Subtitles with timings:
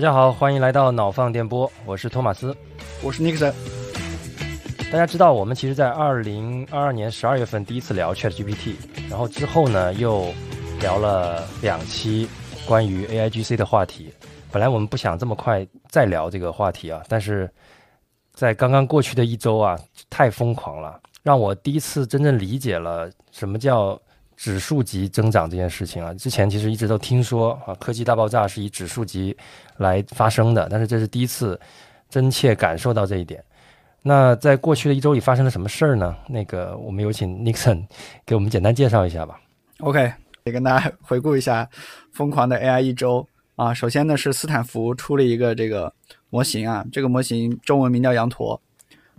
[0.00, 2.56] 大家好，欢迎来到脑放电波，我是托马斯，
[3.02, 3.54] 我是尼克森。
[4.90, 8.76] 大家知道，我们其实，在二零二二年十二月份第一次聊 Chat GPT，
[9.10, 10.32] 然后之后呢，又
[10.80, 12.26] 聊了两期
[12.66, 14.10] 关于 AIGC 的话题。
[14.50, 17.46] 本来我们不想这么快再聊这个话题啊，但是
[18.32, 24.00] 在刚刚过去的一周啊，太疯狂了，让我第一次真正理解了什么叫
[24.40, 26.14] 指数级增长这件事情啊。
[26.14, 29.36] 之前其实一直都听说啊，科技大爆炸是以指数级
[29.76, 31.60] 来发生的，但是这是第一次
[32.08, 33.44] 真切感受到这一点。
[34.00, 36.16] 那在过去的一周里发生了什么事儿呢？
[36.26, 37.84] 那个，我们有请 Nixon
[38.24, 39.38] 给我们简单介绍一下吧。
[39.80, 40.10] OK，
[40.44, 41.68] 也跟大家回顾一下
[42.14, 43.74] 疯狂的 AI 一周啊。
[43.74, 45.92] 首先呢，是斯坦福出了一个这个
[46.30, 48.58] 模型啊，这个模型中文名叫羊驼。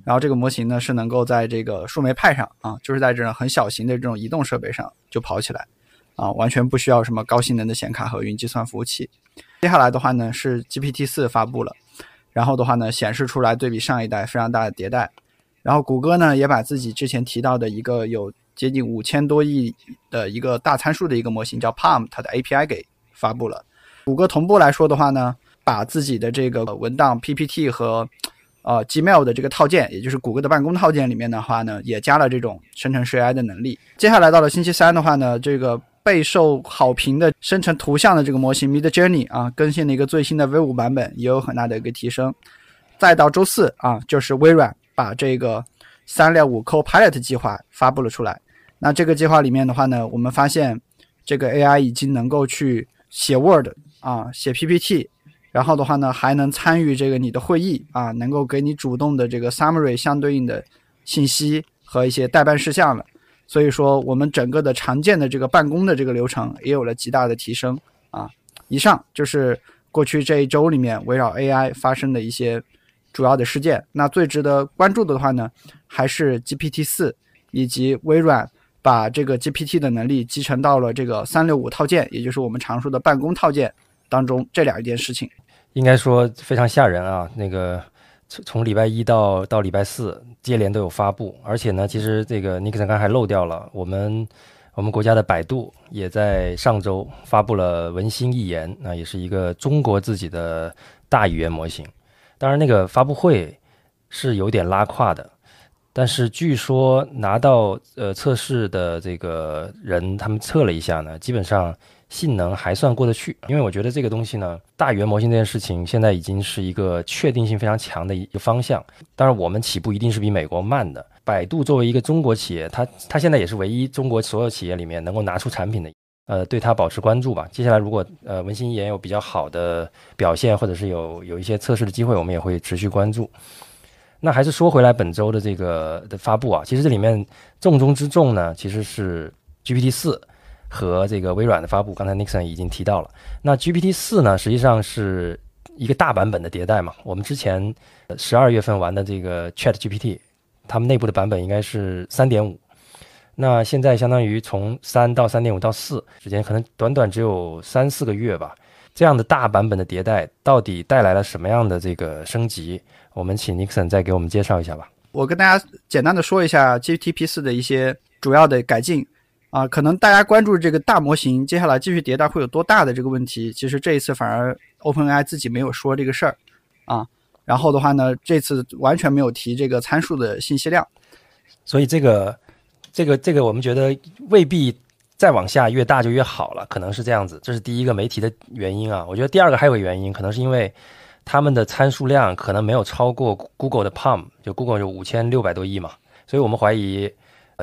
[0.03, 5.67] 然后这个模型呢是能够在这个树莓派上啊，就是在这种很小型的这种移动设备上就跑起来
[6.15, 9.09] 啊，完全不需要什么高性能的显卡和云计算服务器。
[9.61, 11.71] 接下来的话呢，是 GPT 四发布了。
[12.33, 15.11] 然后的话呢，显示出来对比上一代非常大的迭代。
[15.61, 19.75] 然后谷歌呢也把自己之前提到的一个有接近五千多亿
[20.09, 23.63] 的一个大参数的一个模型叫 Palm，它的 API 给发布了。
[24.05, 28.09] 谷歌同步来说的话呢，把自己的这个文档 PPT 和
[28.64, 33.78] 呃 Gmail 的这个套件，也就是谷歌的办公套件里面的话呢，也加了这种生成 AI 的能力。
[33.98, 35.81] 接下来到了星期三的话呢，这个。
[36.04, 42.34] 备受好评的生成图像的这个模型 Mid Journey 啊，更新了一个最新的 V5 版本，也有很大的一个提升。
[42.98, 45.64] 再到周四啊，就是微软把这个
[46.08, 48.42] 三六五 Copilot 计划发布了出来。
[48.80, 50.82] 那这个计划里面的话呢，我们发现
[51.23, 53.67] 这个 AI 已经能够去写 Word
[54.00, 55.08] 啊，写 PPT，
[55.52, 60.63] 然后的话呢，还能参与这个你的会议啊，能够给你主动的这个 Summary 相对应的
[61.03, 63.05] 信息和一些代办事项了。
[63.47, 67.77] 所以说，我们整个的常见的这个办公的这个流程也有了极大的提升
[68.09, 68.30] 啊。
[68.69, 69.59] 以上就是
[69.91, 72.64] 过去这一周里面围绕 AI 发生的一些
[73.11, 73.83] 主要的事件。
[73.92, 75.52] 那最值得关注的话呢，
[75.86, 77.14] 还是 GPT 四
[77.52, 78.49] 以及微软
[78.81, 83.73] 把这个 GPT 的能力集成到了这个三六五套件，也就是我们常说的办公套件
[84.08, 85.30] 当中这两件事情。
[85.73, 87.82] 应该说非常吓人啊，那个。
[88.33, 94.26] 从从礼拜一到到礼拜四，接连都有发布，而且呢，其实这个尼克森刚还漏掉了，我们
[94.73, 100.73] 我们国家的百度也在上周发布了文心一言，那也是一个中国自己的
[101.09, 101.86] 大语言模型。
[102.38, 103.53] 当然，那个发布会
[104.08, 105.30] 是有点拉胯的，
[105.92, 111.76] 但是据说拿到呃测试的这个人，他们测了一下呢，基本上。
[112.11, 118.83] 性能还算过得去，因为我觉得这个东西呢，大语言模型这件事情现在已经是一个确定性非常强的一个方向。
[119.16, 121.04] 当然，我们起步一定是比美国慢的。
[121.23, 125.89] 百度作为一个中国企业，它它现在也是唯一中国所有企业里面能够拿出产品的，
[126.26, 127.48] 呃，对它保持关注吧。
[127.50, 133.30] 接下来如果呃文心一言有比较好的表现，或者是有有一些测试的机会，我们也会持续关注。
[134.19, 137.25] 那还是说回来本周的这个的发布啊，其实这里面
[137.62, 139.33] 重中之重呢，其实是
[139.63, 140.21] GPT 四。
[140.71, 143.09] 和这个微软的发布，刚才 Nixon 已经提到了。
[143.42, 145.38] 那 GPT 四呢，实际上是
[145.75, 146.94] 一个大版本的迭代嘛。
[147.04, 147.75] 我们之前
[148.18, 150.18] 十二月份玩的这个 Chat GPT，
[150.69, 152.57] 他们内部的版本应该是三点五。
[153.36, 158.56] 那现在相当于从三到三点五到四之间，可能短短只有三四个月吧。
[158.94, 162.81] 这样的大版本的迭代，到底带来了什么样的这个升级？
[163.13, 164.89] 我们请 Nixon 再给我们介绍一下吧。
[165.12, 169.06] 我跟大家简单的说一下 GPT 四的一些主要的改进。
[169.51, 176.38] 啊，可能大家关注这个大模型接下来继续迭代会有多大的这个问题，其实这一次反而 OpenAI 自己没有说这个事儿，
[176.86, 177.06] 啊，
[177.44, 180.88] 然后的话呢，这次完全没有提这个参数的信息量，
[181.66, 182.34] 所以这个
[182.94, 183.94] 这个这个我们觉得
[184.30, 184.74] 未必
[185.18, 189.06] 再往下越大就越好了，可能是这样子，这是第一个没提的原因啊。
[189.06, 190.74] 我觉得第二个还有个原因，可能是因为
[191.25, 195.92] 他们的参数量可能没有超过 Google 的 Palm，就 Google 有五千六百多亿嘛，
[196.25, 197.12] 所以我们怀疑。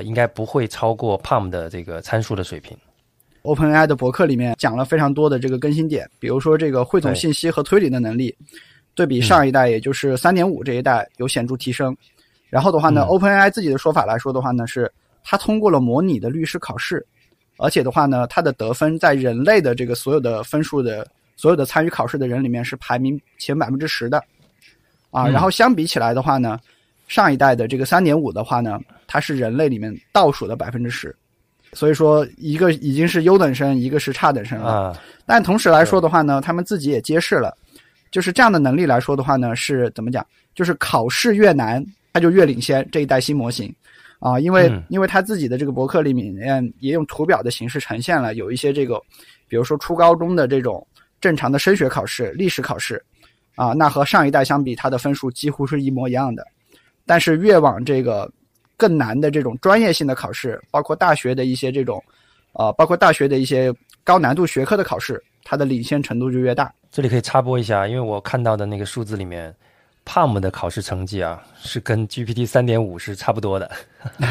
[0.03, 2.77] 应该不会超过 Palm 的这个参数的水平。
[3.43, 8.35] OpenAI 的博客里面讲了非常多的这个更新点，比如说这个汇总信息和推理的能力，
[8.95, 11.97] 对比上一代，也就是三点五这一代有显著提升。
[12.51, 14.91] 然后的话呢，OpenAI 自己的说法来说的话呢，是
[15.23, 17.07] 它通过了模拟的律师考试，
[17.59, 21.07] 而且的话呢，它的得分在人类的这个所有的分数的
[21.37, 24.23] 所有的参与考试的人里面是排名前百分之十的。
[25.11, 26.59] 啊，然后相比起来的话呢。
[27.09, 31.15] 上一代的这个三点五的话呢，它是人类里面倒数的百分之十，
[31.73, 34.97] 所以说一个已经是优等生，一个是差等生了。
[35.27, 37.57] 但同时来说的话呢，他们自己也揭示了，
[38.11, 40.25] 就是这样的能力来说的话呢，是怎么讲？
[40.55, 43.75] 就是考试越难，它就越领先这一代新模型
[44.19, 49.01] 啊，因为因为他自己的这个博客里面也用图表的形式呈现了有一些这个，
[49.49, 50.87] 比如说初高中的这种
[51.21, 53.03] 正常的升学考试、历史考试，
[53.55, 56.47] 啊，那和上一代相比，它的分数几乎是一模一样的。
[57.09, 58.31] 但是越往这个
[58.77, 62.05] 更难的这种专业性的考试，包括大学的一些这种，
[62.53, 63.73] 呃，包括大学的一些
[64.05, 66.71] 高难度学科的考试，它的领先程度就越大。
[66.91, 69.55] 这里可以插播一下，因为我看到的那个数字里面
[70.05, 73.71] ，Palm 的考试成绩啊，是跟 GPT 三点五是差不多的。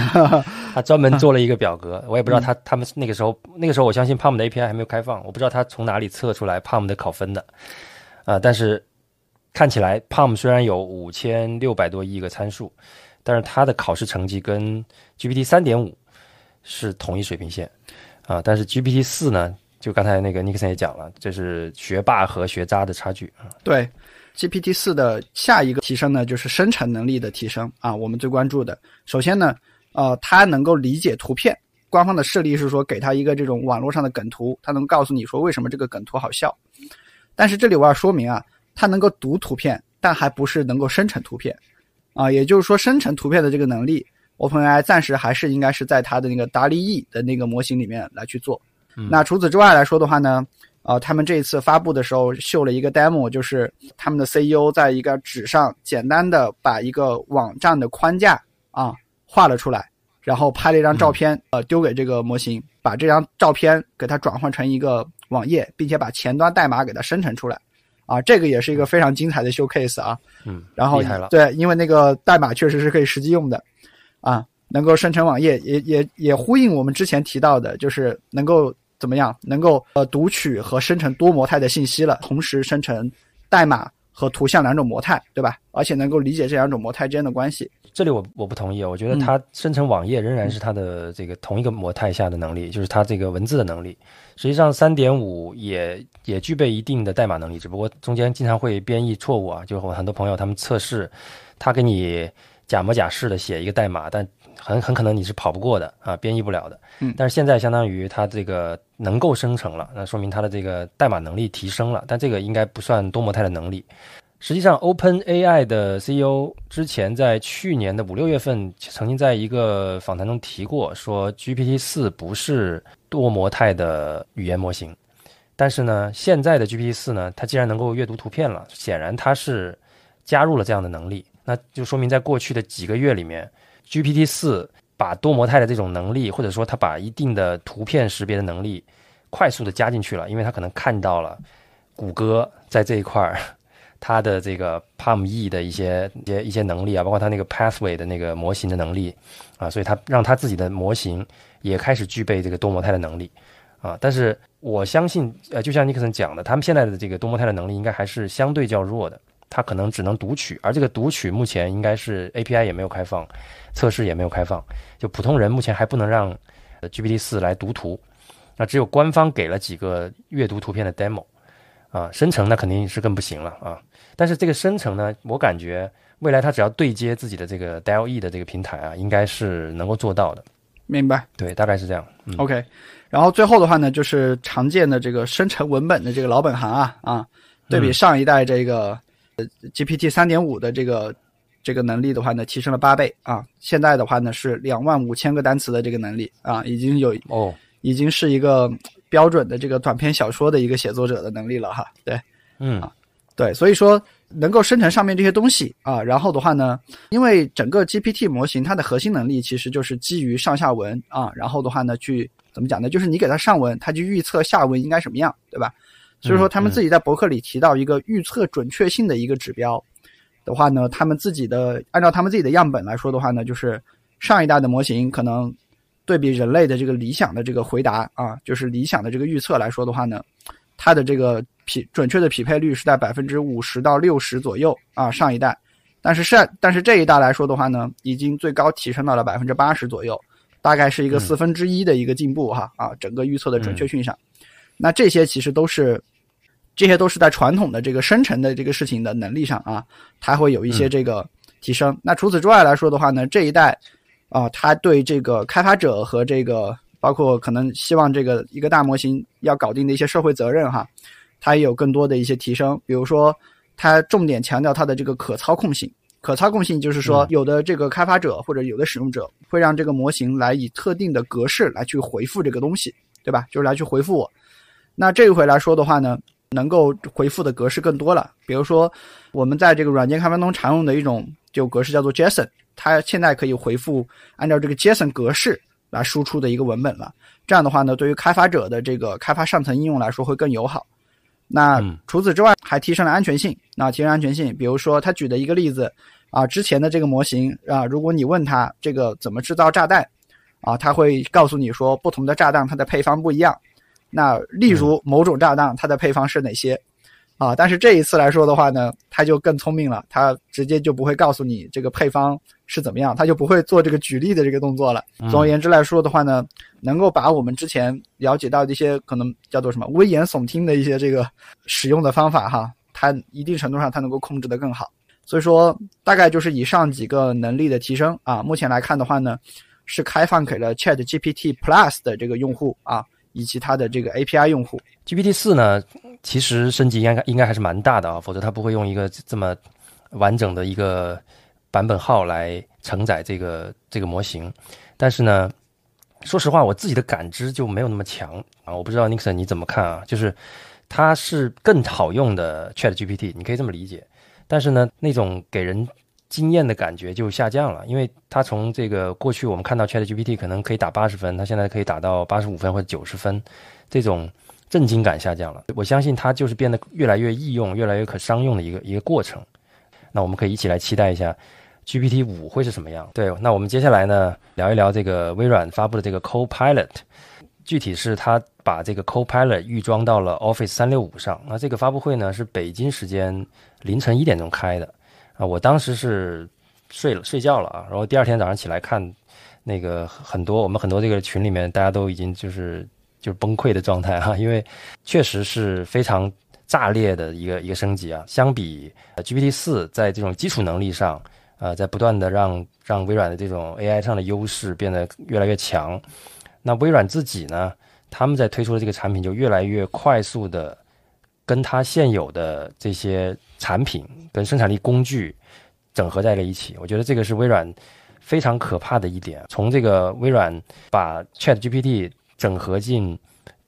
[0.73, 7.43] 他专门做了一个表格，我也不知道他他们那个时候那个时候，我相信 Palm 的 API 还没有开放，我不知道他从哪里测出来 Palm 的考分的。
[8.23, 8.81] 啊，但是。
[9.53, 12.71] 看起来，Palm 虽然有五千六百多亿个参数，
[13.23, 14.83] 但是它的考试成绩跟
[15.17, 15.97] GPT 三点五
[16.61, 17.69] 是同一水平线
[18.27, 18.39] 啊。
[18.41, 23.49] 但是 GPT 四呢，就刚才那个尼克森也讲了，这是学霸和学渣的差距啊。
[23.63, 23.89] 对
[24.35, 27.95] ，GPT 四的下一个提升呢，就是生成能力的提升啊。
[27.95, 29.55] 我们最关注的，首先呢，
[29.93, 31.57] 呃，它能够理解图片。
[31.89, 36.55] 官方的示例是说，给它一个这种网络上的梗图，它能告诉你说为什么这个梗图好笑。
[37.33, 38.43] 但是这里我要说明啊。
[38.79, 41.57] 它能够读图片，但还不是能够生成图片，
[42.13, 44.05] 啊，也就是说，生成图片的这个能力
[44.37, 48.61] ，OpenAI 暂时还是应该是在它的那个达利 E 的那个模型里面来去做。
[49.09, 50.45] 那除此之外来说的话呢，
[50.83, 58.39] 呃，他们这一次发布的时候秀了一个 demo，就是他们的 CEO 在一个纸上简单的把一个网站的框架
[58.69, 58.93] 啊
[59.25, 59.89] 画了出来，
[60.21, 67.59] 然后拍了一张照片，呃，丢给这个模型，把这张照片给它转换成一个网页，并且把前端代码给它生成出来。
[68.07, 73.63] 啊，这个也是一个非常精彩的 showcase 啊，嗯，然后对，因为那个代码确实是可以实际用的，
[74.21, 83.11] 啊，能够生成网页，也也也呼应我们之前提到的，就是能够怎么样，能够呃读取和生成多模态的信息了，同时生成
[83.49, 85.57] 代码和图像两种模态，对吧？
[85.77, 87.69] 而且能够理解这两种模态之间的关系。
[87.93, 93.97] 这里我我不同意，我觉得它生成网页仍然是它的这个同一个模态下的能力，就是它这个文字的能力。
[94.35, 99.65] 实际上，三点五也也具备一定的代码能力，只不过中间经常会编译错误啊。
[99.65, 101.09] 就我很多朋友他们测试，
[101.57, 102.29] 他给你
[102.67, 104.27] 假模假式的写一个代码，但
[104.59, 106.79] 很很可能你是跑不过的啊，编译不了的。
[106.99, 107.13] 嗯。
[107.17, 113.83] 但是现在相当于它这个能够生成了，那说明它的这个代码能力提升了，但这个应该不算多模态的能力。
[114.39, 124.95] 实际上，Open AI 的 CEO 之前在去年的五六月份曾经在一个访谈中提过，说 GPT 四不是多模态的语言模型。
[125.55, 129.75] 但是呢，现在的 GPT 四呢，它既然能够阅读图片了，显然它是
[130.23, 133.49] 加入了这样的能力，那就说明在过去的几个月里面
[133.89, 138.83] ，GPT 四把多模态的这种能力，或者说它把一定的图片识别的能力
[139.31, 141.35] 快速的加进去了，因为它可能看到了
[141.95, 143.39] 谷歌在这一块儿。
[143.99, 149.15] 它的这个 Palm E 的一些一些一些能力啊，包括它那个 Pathway 的那个模型的能力
[149.57, 151.25] 啊，所以它让它自己的模型
[151.61, 153.31] 也开始具备这个多模态的能力
[153.81, 153.97] 啊。
[153.99, 163.27] 但是我相信，呃，就像尼克森讲的，他们现在的这个多模态的能力应该还是相对较弱的，它可能只能读取，而这个读取目前应该是 API 也没有开放，
[163.73, 164.63] 测试也没有开放，
[164.97, 166.35] 就普通人目前还不能让
[166.81, 167.99] GPT 四来读图，
[168.55, 171.23] 那只有官方给了几个阅读图片的 demo。
[171.89, 173.79] 啊，生成那肯定是更不行了啊！
[174.15, 175.89] 但是这个生成呢，我感觉
[176.19, 180.43] 未来它只要对接自己的这个 DALL-E 的这个平台啊，应该是能够做到的。
[180.85, 181.25] 明白？
[181.37, 182.05] 对，大概是这样。
[182.37, 182.63] OK，
[183.09, 187.25] 然后最后的话呢，就是常见的这个生成文本的这个老本行啊啊，
[187.69, 188.99] 对比上一代这个
[189.73, 191.15] GPT 三点五的这个
[191.63, 193.45] 这个能力的话呢，提升了八倍啊！
[193.59, 198.69] 现在的话呢是两万五千个单词的这个能力啊，已经有哦，已经是一个。
[199.09, 202.19] 标准的这个短篇小说的一个写作者的能力了哈，对，
[202.59, 202.91] 嗯啊，
[203.35, 212.89] 对，所以说能够生成上面这些东西啊，然后的话呢，因为整个 GPT 模型它的核心能力其实就是基于上下文啊，然后的话呢，去怎么讲呢？
[212.89, 215.73] 就是你给它上文，它就预测下文应该什么样，对吧？
[216.19, 219.81] 所以说他们自己在博客里提到一个预测准确性的一个指标
[220.43, 223.81] 的话呢，他们自己的按照他们自己的样本来说的话呢，就是
[224.19, 225.53] 上一代的模型可能。
[226.07, 230.23] 对比人类的这个理想的这个回答啊，就是理想的这个预测来说的话呢，
[230.77, 235.11] 它的这个匹准确的匹配率是在百分之五十到六十左右啊。
[235.11, 235.55] 上一代，
[236.01, 240.17] 但是上但是这一代来说的话呢，已经最高提升到了百分之八十左右，
[240.61, 242.95] 大概是一个四分之一的一个进步哈啊。
[243.01, 244.17] 整个预测的准确性上，
[244.77, 246.01] 那这些其实都是
[246.73, 249.83] 这些都是在传统的这个生成的这个事情的能力上啊，
[250.21, 251.27] 它会有一些这个
[251.59, 251.99] 提升。
[252.01, 253.77] 那除此之外来说的话呢，这一代。
[254.29, 260.85] 啊，他对这个开发者和这个包括可能希望这个一个大模型要搞定的一些社会责任哈，
[261.39, 262.79] 它也有更多的一些提升。
[262.85, 263.33] 比如说，
[263.77, 265.89] 它重点强调它的这个可操控性。
[266.19, 272.93] 可操控性就是说，有的这个开发者或者有的使用者会让这个模型来以特定的格式来去回复这个东西，
[273.23, 273.45] 对吧？
[273.49, 274.29] 就是来去回复我。
[274.95, 276.17] 那这一回来说的话呢，
[276.49, 278.31] 能够回复的格式更多了。
[278.45, 278.91] 比如说，
[279.31, 287.13] 我们在这个软件开发中常用的一种就格式叫做 JSON，它现在可以回复按照这个 JSON 格式来输出的一个文本了。
[287.45, 290.85] 这样的话呢，对于开发者的这个开发上层应用来说会更友好。
[291.47, 293.57] 那除此之外，还提升了安全性。
[293.75, 295.89] 那提升安全性，比如说他举的一个例子
[296.29, 300.05] 啊，之前的这个模型啊，如果你问他这个怎么制造炸弹
[300.59, 303.57] 啊，他会告诉你说不同的炸弹它的配方不一样。
[304.09, 306.77] 那例如某种炸弹它的配方是哪些？
[307.37, 315.03] 啊，但是这一次来说的话呢，他就更聪明了，他直接就不会告诉你这个配方是怎么样，他就不会做这个举例的这个动作了。
[315.29, 316.43] 总而言之来说的话呢，
[316.81, 321.29] 能够把我们之前了解到的一些可能叫做什么危言耸听的一些这个
[321.67, 324.91] 使用的方法哈，它一定程度上它能够控制的更好。
[325.23, 329.37] 所以说，大概就是以上几个能力的提升啊，目前来看的话呢，
[329.85, 333.03] 是开放给了 Chat GPT Plus 的这个用户啊。
[333.37, 335.81] 以及它的这个 API 用户，GPT 四呢，
[336.23, 339.55] 其实升级应该应该还是蛮大的啊，否则它不会用一个这么
[340.09, 341.21] 完整的一个
[341.69, 344.51] 版本号来承载这个这个模型。
[344.97, 345.51] 但是呢，
[346.23, 350.03] 说实话，我自己的感知就没有那么强啊，我不知道 Nixon 你怎么看啊？
[350.07, 350.33] 就是
[350.89, 354.03] 它是更好用的 Chat GPT，你可以这么理解。
[354.47, 355.87] 但是呢，那种给人
[356.29, 363.41] 经验的感觉就下降了，因为它从这个过去我们看到 Chat GPT 可能可以打八十分，它现在可以打到八十五分或者九十分，
[363.89, 364.29] 这种
[364.69, 365.63] 震惊感下降了。
[365.75, 369.41] 我相信它就是变得越来越易用、越来越可商用的一个一个过程。
[370.11, 371.35] 那我们可以一起来期待一下
[371.85, 373.09] GPT 五会是什么样。
[373.13, 376.89] 对，那我们接下来呢聊一聊这个微软发布的这个 Copilot，
[377.63, 381.39] 具体是它把这个 Copilot 预装到了 Office 三六五上。
[381.47, 383.45] 那这个发布会呢是北京时间
[383.83, 384.93] 凌晨一点钟开的。
[385.37, 386.49] 啊，我当时是
[386.89, 389.13] 睡了睡觉了啊，然后第二天早上起来看，
[389.63, 392.87] 那个很多我们很多这个群里面大家都已经就是
[393.21, 394.65] 就是崩溃的状态哈，因为
[395.03, 396.31] 确实是非常
[396.65, 401.21] 炸裂的一个一个升级啊，相比 GPT 四在这种基础能力上，
[401.59, 406.01] 呃，在不断的让让微软的这种 AI 上的优势变得越来越强，
[406.63, 407.71] 那微软自己呢，
[408.09, 410.75] 他们在推出的这个产品就越来越快速的。
[411.47, 415.35] 跟它现有的这些产品跟生产力工具
[415.93, 417.73] 整合在了一起，我觉得这个是微软
[418.19, 419.43] 非常可怕的一点。
[419.47, 420.53] 从这个微软
[420.91, 423.17] 把 Chat GPT 整合进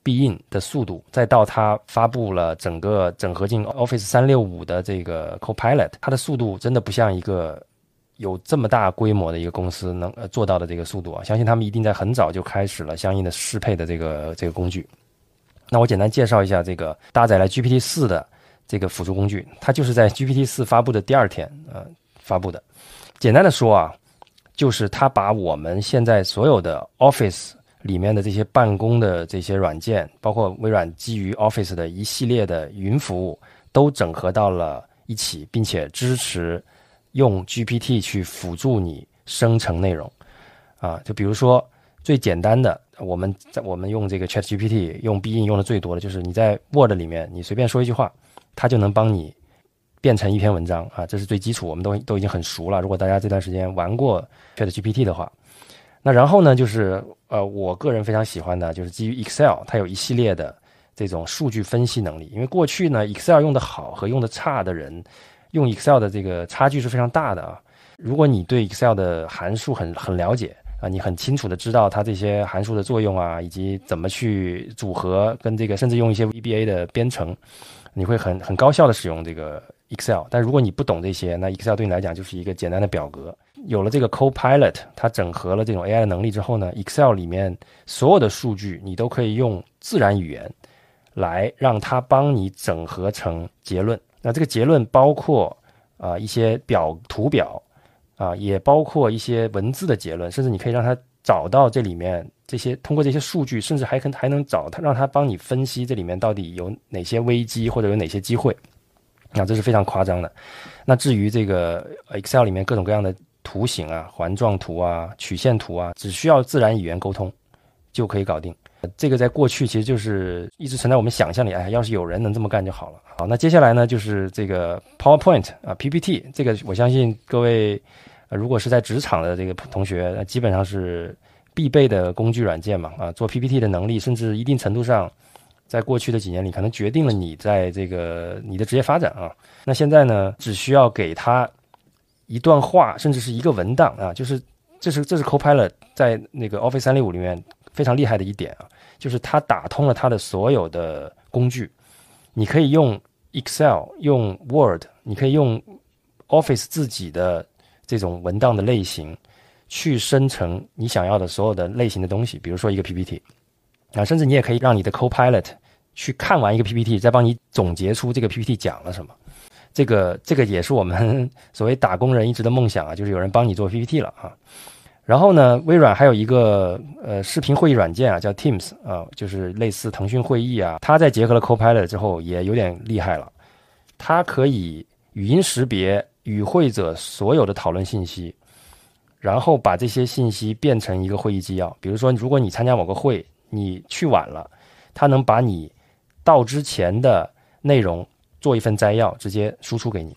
[0.03, 7.65] 必应的速度，再到它发布了整个整合进 Office 三六五的这个 Copilot，它的速度真的不像一个
[8.17, 11.23] 有这么大规模的一个公司能呃做到的这个速度啊！
[11.23, 14.85] 相信他们一定在很早就开始了相应的适配的这个这个工具。
[15.71, 18.27] 那我简单介绍一下这个搭载了 GPT 四的
[18.67, 21.85] 这个辅助工具，它就是在 GPT 四发布的第二天，呃，
[22.19, 22.61] 发布的。
[23.19, 23.93] 简单的说啊，
[24.55, 27.51] 就是它把我们现在所有的 Office
[27.83, 33.39] 里面的这些办公的这些软件，包括微软基于 Office 的一系列的云服务，
[33.71, 36.63] 都整合到了一起，并且支持
[37.11, 40.11] 用 GPT 去辅助你生成内容。
[40.79, 41.63] 啊，就比如说
[42.03, 42.81] 最简单的。
[42.99, 48.11] 我们在我们用这个 Chat GPT 用必应用的最多的就是你在 Word 里面你随便说一句话，
[48.55, 49.33] 它就能帮你
[50.01, 52.81] 变成一篇文章啊，这是最基础，我们都都已经很熟了。
[52.81, 54.21] 如果大家这段时间玩过
[54.55, 55.31] Chat GPT 的话，
[56.01, 60.55] 那然后呢，就是呃，我个人非常喜欢的就是基于 Excel，它有一系列的
[60.95, 62.29] 这种数据分析能力。
[62.33, 65.03] 因为过去呢，Excel 用的好和用的差的人
[65.51, 67.59] 用 Excel 的这个差距是非常大的啊。
[67.97, 70.55] 如果你对 Excel 的函数很很了解。
[70.81, 77.35] 啊，你很清楚的知道它这些函数的作用啊，以及怎么去组合，跟这个甚至用一些 VBA 的编程，
[77.93, 80.23] 你会很很高效的使用这个 Excel。
[80.29, 83.35] 但如果你不懂这些，那 Excel 对你来讲就是一个简单的表格。
[83.65, 87.55] 有了这个 Copilot，它整合了这种 AI 的能力之后呢，Excel 里面
[87.85, 90.49] 所有的数据你都可以用自然语言
[91.13, 93.99] 来让它帮你整合成结论。
[94.21, 95.55] 那这个结论包括
[95.97, 97.61] 啊一些表图表。
[98.19, 108.53] 啊，也包括一些文字的结论，甚至你可以让他找到这里面这些，通过这些数据，甚至还可还能找他，让他帮你分析这里面到底有哪些危机或者有哪些机会。
[109.31, 110.29] 那这是非常夸张的。
[110.83, 117.31] 那至于这个 Excel 里面各种各样的图形啊、环状图啊、曲线图啊，只需要自然语言沟通
[117.93, 118.53] 就可以搞定。
[118.97, 122.99] 这个在过去其实就是一直存在我们想象里，哎，要是有人能这么干就好了。
[123.17, 127.81] 好，那接下来呢，就是这个 PowerPoint 啊，PPT，这个我相信各位。
[128.29, 131.15] 呃，如果是在职场的这个同学，那基本上是
[131.53, 135.11] 必备的工具软件嘛，啊，做 PPT 的能力，甚至一定程度上，
[135.67, 139.31] 在过去的几年里，可能决定了你在这个你的职业发展啊。
[139.65, 141.49] 那现在呢，只需要给他
[142.27, 144.41] 一段话，甚至是一个文档啊，就是
[144.79, 147.43] 这是这是 Copilot 在那个 Office 三六五里面
[147.73, 148.69] 非常厉害的一点啊，
[148.99, 151.69] 就是它打通了它的所有的工具，
[152.33, 152.99] 你可以用
[153.31, 155.61] Excel、用 Word，你可以用
[156.27, 157.45] Office 自己的
[157.89, 159.17] 这种文档的类型
[159.67, 163.19] 去生成你想要的所有的类型的东西，比如说一个 PPT
[163.95, 165.45] 啊，甚至你也可以让你的 Copilot
[165.95, 169.11] 去看完一个 PPT，再帮你总结出这个 PPT 讲了什么。
[169.73, 174.31] 这个这个也是我们 所谓打工人一直的梦想啊，就是有人帮你做 PPT 了啊。
[175.03, 180.77] 然后呢，微软还有一个呃视频会议软件啊，叫 Teams 啊，就是类似腾讯会议啊。
[180.81, 183.31] 它在结合了 Copilot 之后，也有点厉害了。
[183.97, 188.35] 它可以语音识别与会者所有的讨论信息，
[189.19, 191.75] 然后把这些信息变成一个会议纪要。
[191.81, 194.49] 比如说，如果你参加某个会，你去晚了，
[194.93, 195.71] 他能把你
[196.23, 197.27] 到之前的
[197.61, 198.05] 内容。
[198.41, 200.15] 做一份摘要，直接输出给你。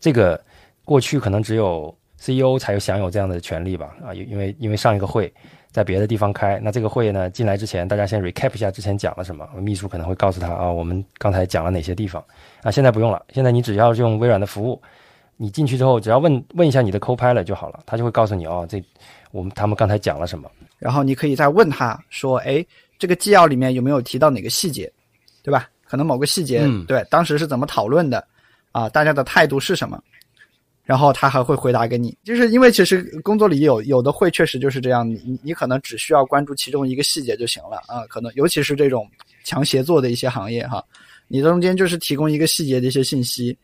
[0.00, 0.42] 这个
[0.84, 3.96] 过去可能只有 CEO 才有享有这样的权利吧？
[4.04, 5.32] 啊，因为因为上一个会
[5.72, 12.22] 在别的地方开，那这个会呢进来之前，大家先 recap 一下之前讲了什么，秘书可能会告诉他啊，我们刚才讲了哪些地方
[12.62, 12.70] 啊。
[12.70, 14.80] 现在不用了，现在你只要用微软的服务，
[15.36, 18.80] 你进去之后只要问问一下你的 Copilot 就好了，他就会告诉你哦，这
[19.30, 20.48] 我们他们刚才讲了什么。
[20.78, 22.64] 然后你可以再问他说，哎，
[22.98, 24.92] 这个纪要里面有没有提到哪个细节，
[25.42, 25.68] 对吧？
[25.84, 28.26] 可能某个细节，对，当时是怎么讨论的，
[28.72, 30.02] 啊，大家的态度是什么，
[30.84, 32.16] 然后他还会回答给你。
[32.24, 38.06] 就是因为其实工作里有有的会确实就是这样，你你可能只需要关注其中一个细节就行了啊。
[38.08, 39.08] 可能尤其是这种
[39.44, 40.84] 强协作的一些行业哈，
[41.28, 43.56] 你中间就是提供一个细节的一些信息，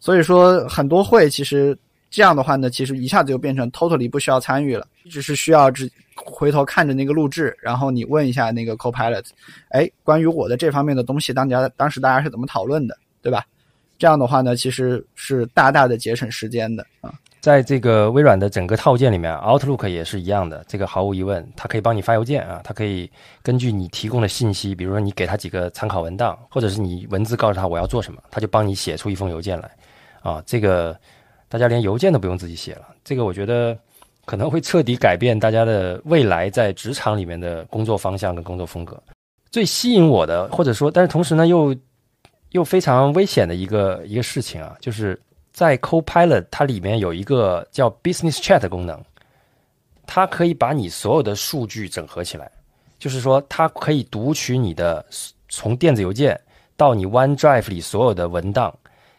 [0.00, 1.76] 所以说很多会其实
[2.10, 5.90] 这样的话呢，其实一下子就变成 totally 不需要参与了，只是需要只。
[6.14, 9.24] 回头看着那个录制，然后你问一下那个 Copilot，
[9.70, 13.44] 哎，关于我的这方面的东西，当家当时大家是怎么讨论的，对吧？
[14.02, 17.14] 这样的话呢，其实是大大的节省时间的啊。
[17.40, 23.08] 在这个微软的整个套件里面，Outlook 也是一样的，这个毫无疑问，它可以帮你发邮件啊，它可以
[23.44, 29.70] 根据你提供的信息，比如说你给他几个参考文档，或者是你文字告诉他我要做什么，他就帮你写出一封邮件来
[30.20, 30.42] 啊。
[30.44, 30.98] 这个
[31.48, 33.78] 大家连邮件都不用自己写了，这个我觉得。
[34.24, 38.96] 可能会彻底改变大家的未来在职场里面的工作方向跟工作风格。
[39.50, 41.74] 最吸引我的，或者说，但是同时呢，又
[42.52, 45.20] 又非常危险的一个一个事情啊，就是
[45.52, 48.98] 在 Copilot 它里面有一个叫 Business Chat 功能，
[50.06, 52.50] 它可以把你所有的数据整合起来，
[52.98, 55.04] 就是说，它可以读取你的
[55.48, 56.40] 从电子邮件
[56.76, 58.72] 到你 OneDrive 里所有的文档，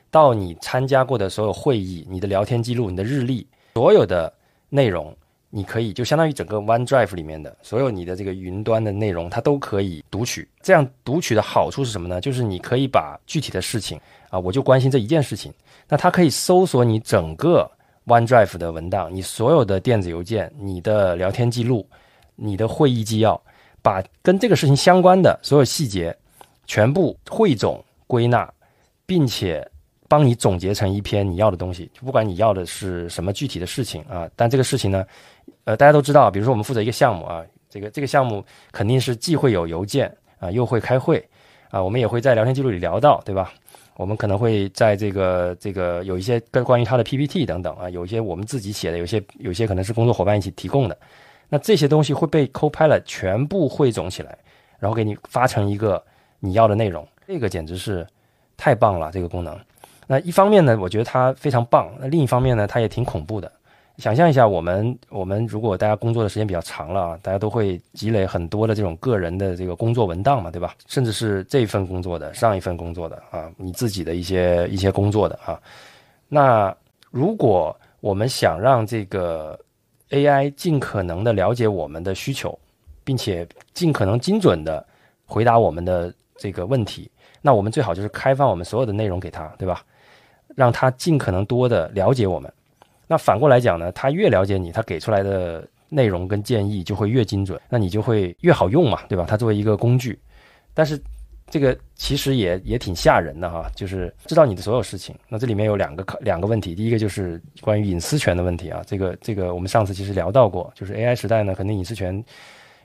[0.09, 4.33] 到你参加过的所有会议、你的聊天记录、你的日历，所有的。
[4.73, 5.15] 内容
[5.55, 10.47] 你可以就相当于整个 OneDrive 里面的所有你的这个云端的内容，它都可以读取。
[10.63, 12.19] 这样读取的好处是什么呢？
[12.19, 13.99] 就是你可以把具体的事情
[14.31, 15.53] 啊，我就关心这一件事情，
[15.87, 17.69] 那它可以搜索你整个
[18.07, 21.87] OneDrive 的文档，你所有的电子邮件、你的聊天记录、
[22.35, 23.39] 你的会议纪要，
[23.83, 26.17] 把跟这个事情相关的所有细节
[26.65, 28.51] 全部汇总归纳，
[29.05, 29.69] 并且。
[30.05, 35.03] 帮你总结成一篇你要的东西，就不管你要的是什么具体的事情啊，但这个事情呢，
[35.65, 41.25] 呃，大家都知道，比如说我们负责一个项目啊，这个这个项目肯定是既会有邮件啊，又会开会
[41.69, 43.53] 啊，我们也会在聊天记录里聊到，对吧？
[43.95, 50.97] 我们可能会在这个这个有一些跟关于他的 PPT 等等啊，有一些我们自己写的，有些有些可能是工作伙伴一起提供的，
[51.47, 54.37] 那这些东西会被 Copilot 全部汇总起来，
[54.79, 56.03] 然后给你发成一个
[56.39, 58.05] 你要的内容，这个简直是
[58.57, 59.57] 太棒了，这个功能。
[60.07, 63.51] 那一方面呢，我觉得它非常棒；那另一方面呢，它也挺恐怖的。
[63.97, 70.75] 想象一下，我们我们如果大家工作的时间比较长了啊，大家都会积累很多的这种个人的这个工作文档嘛，对吧？
[70.87, 75.61] 甚至是这一份工作的、上一份工作的啊，你自己的一些一些工作的啊。
[76.27, 76.75] 那
[77.11, 79.57] 如果我们想让这个
[80.09, 82.57] AI 尽可能的了解我们的需求，
[83.03, 84.83] 并且尽可能精准的
[85.25, 89.83] 回答我们的这个问题，那我们最好就是开放我们所有的内容给他，对吧？
[90.55, 92.51] 让他尽可能多的了解我们，
[93.07, 99.25] 那反过来讲呢，他越了解你，他给出来的内容跟建议就会越精准，那你就会越好用嘛，对吧？
[99.27, 100.17] 它作为一个工具，
[100.73, 100.99] 但是
[101.49, 105.15] 这个其实也也挺吓人的哈，就是知道你的所有事情。
[105.29, 112.23] 那这里面有两个两个问题，第一个就是关于隐私权的问题啊，这个这个我们上次其实聊到过，就是 AI 时代呢，肯定隐私权。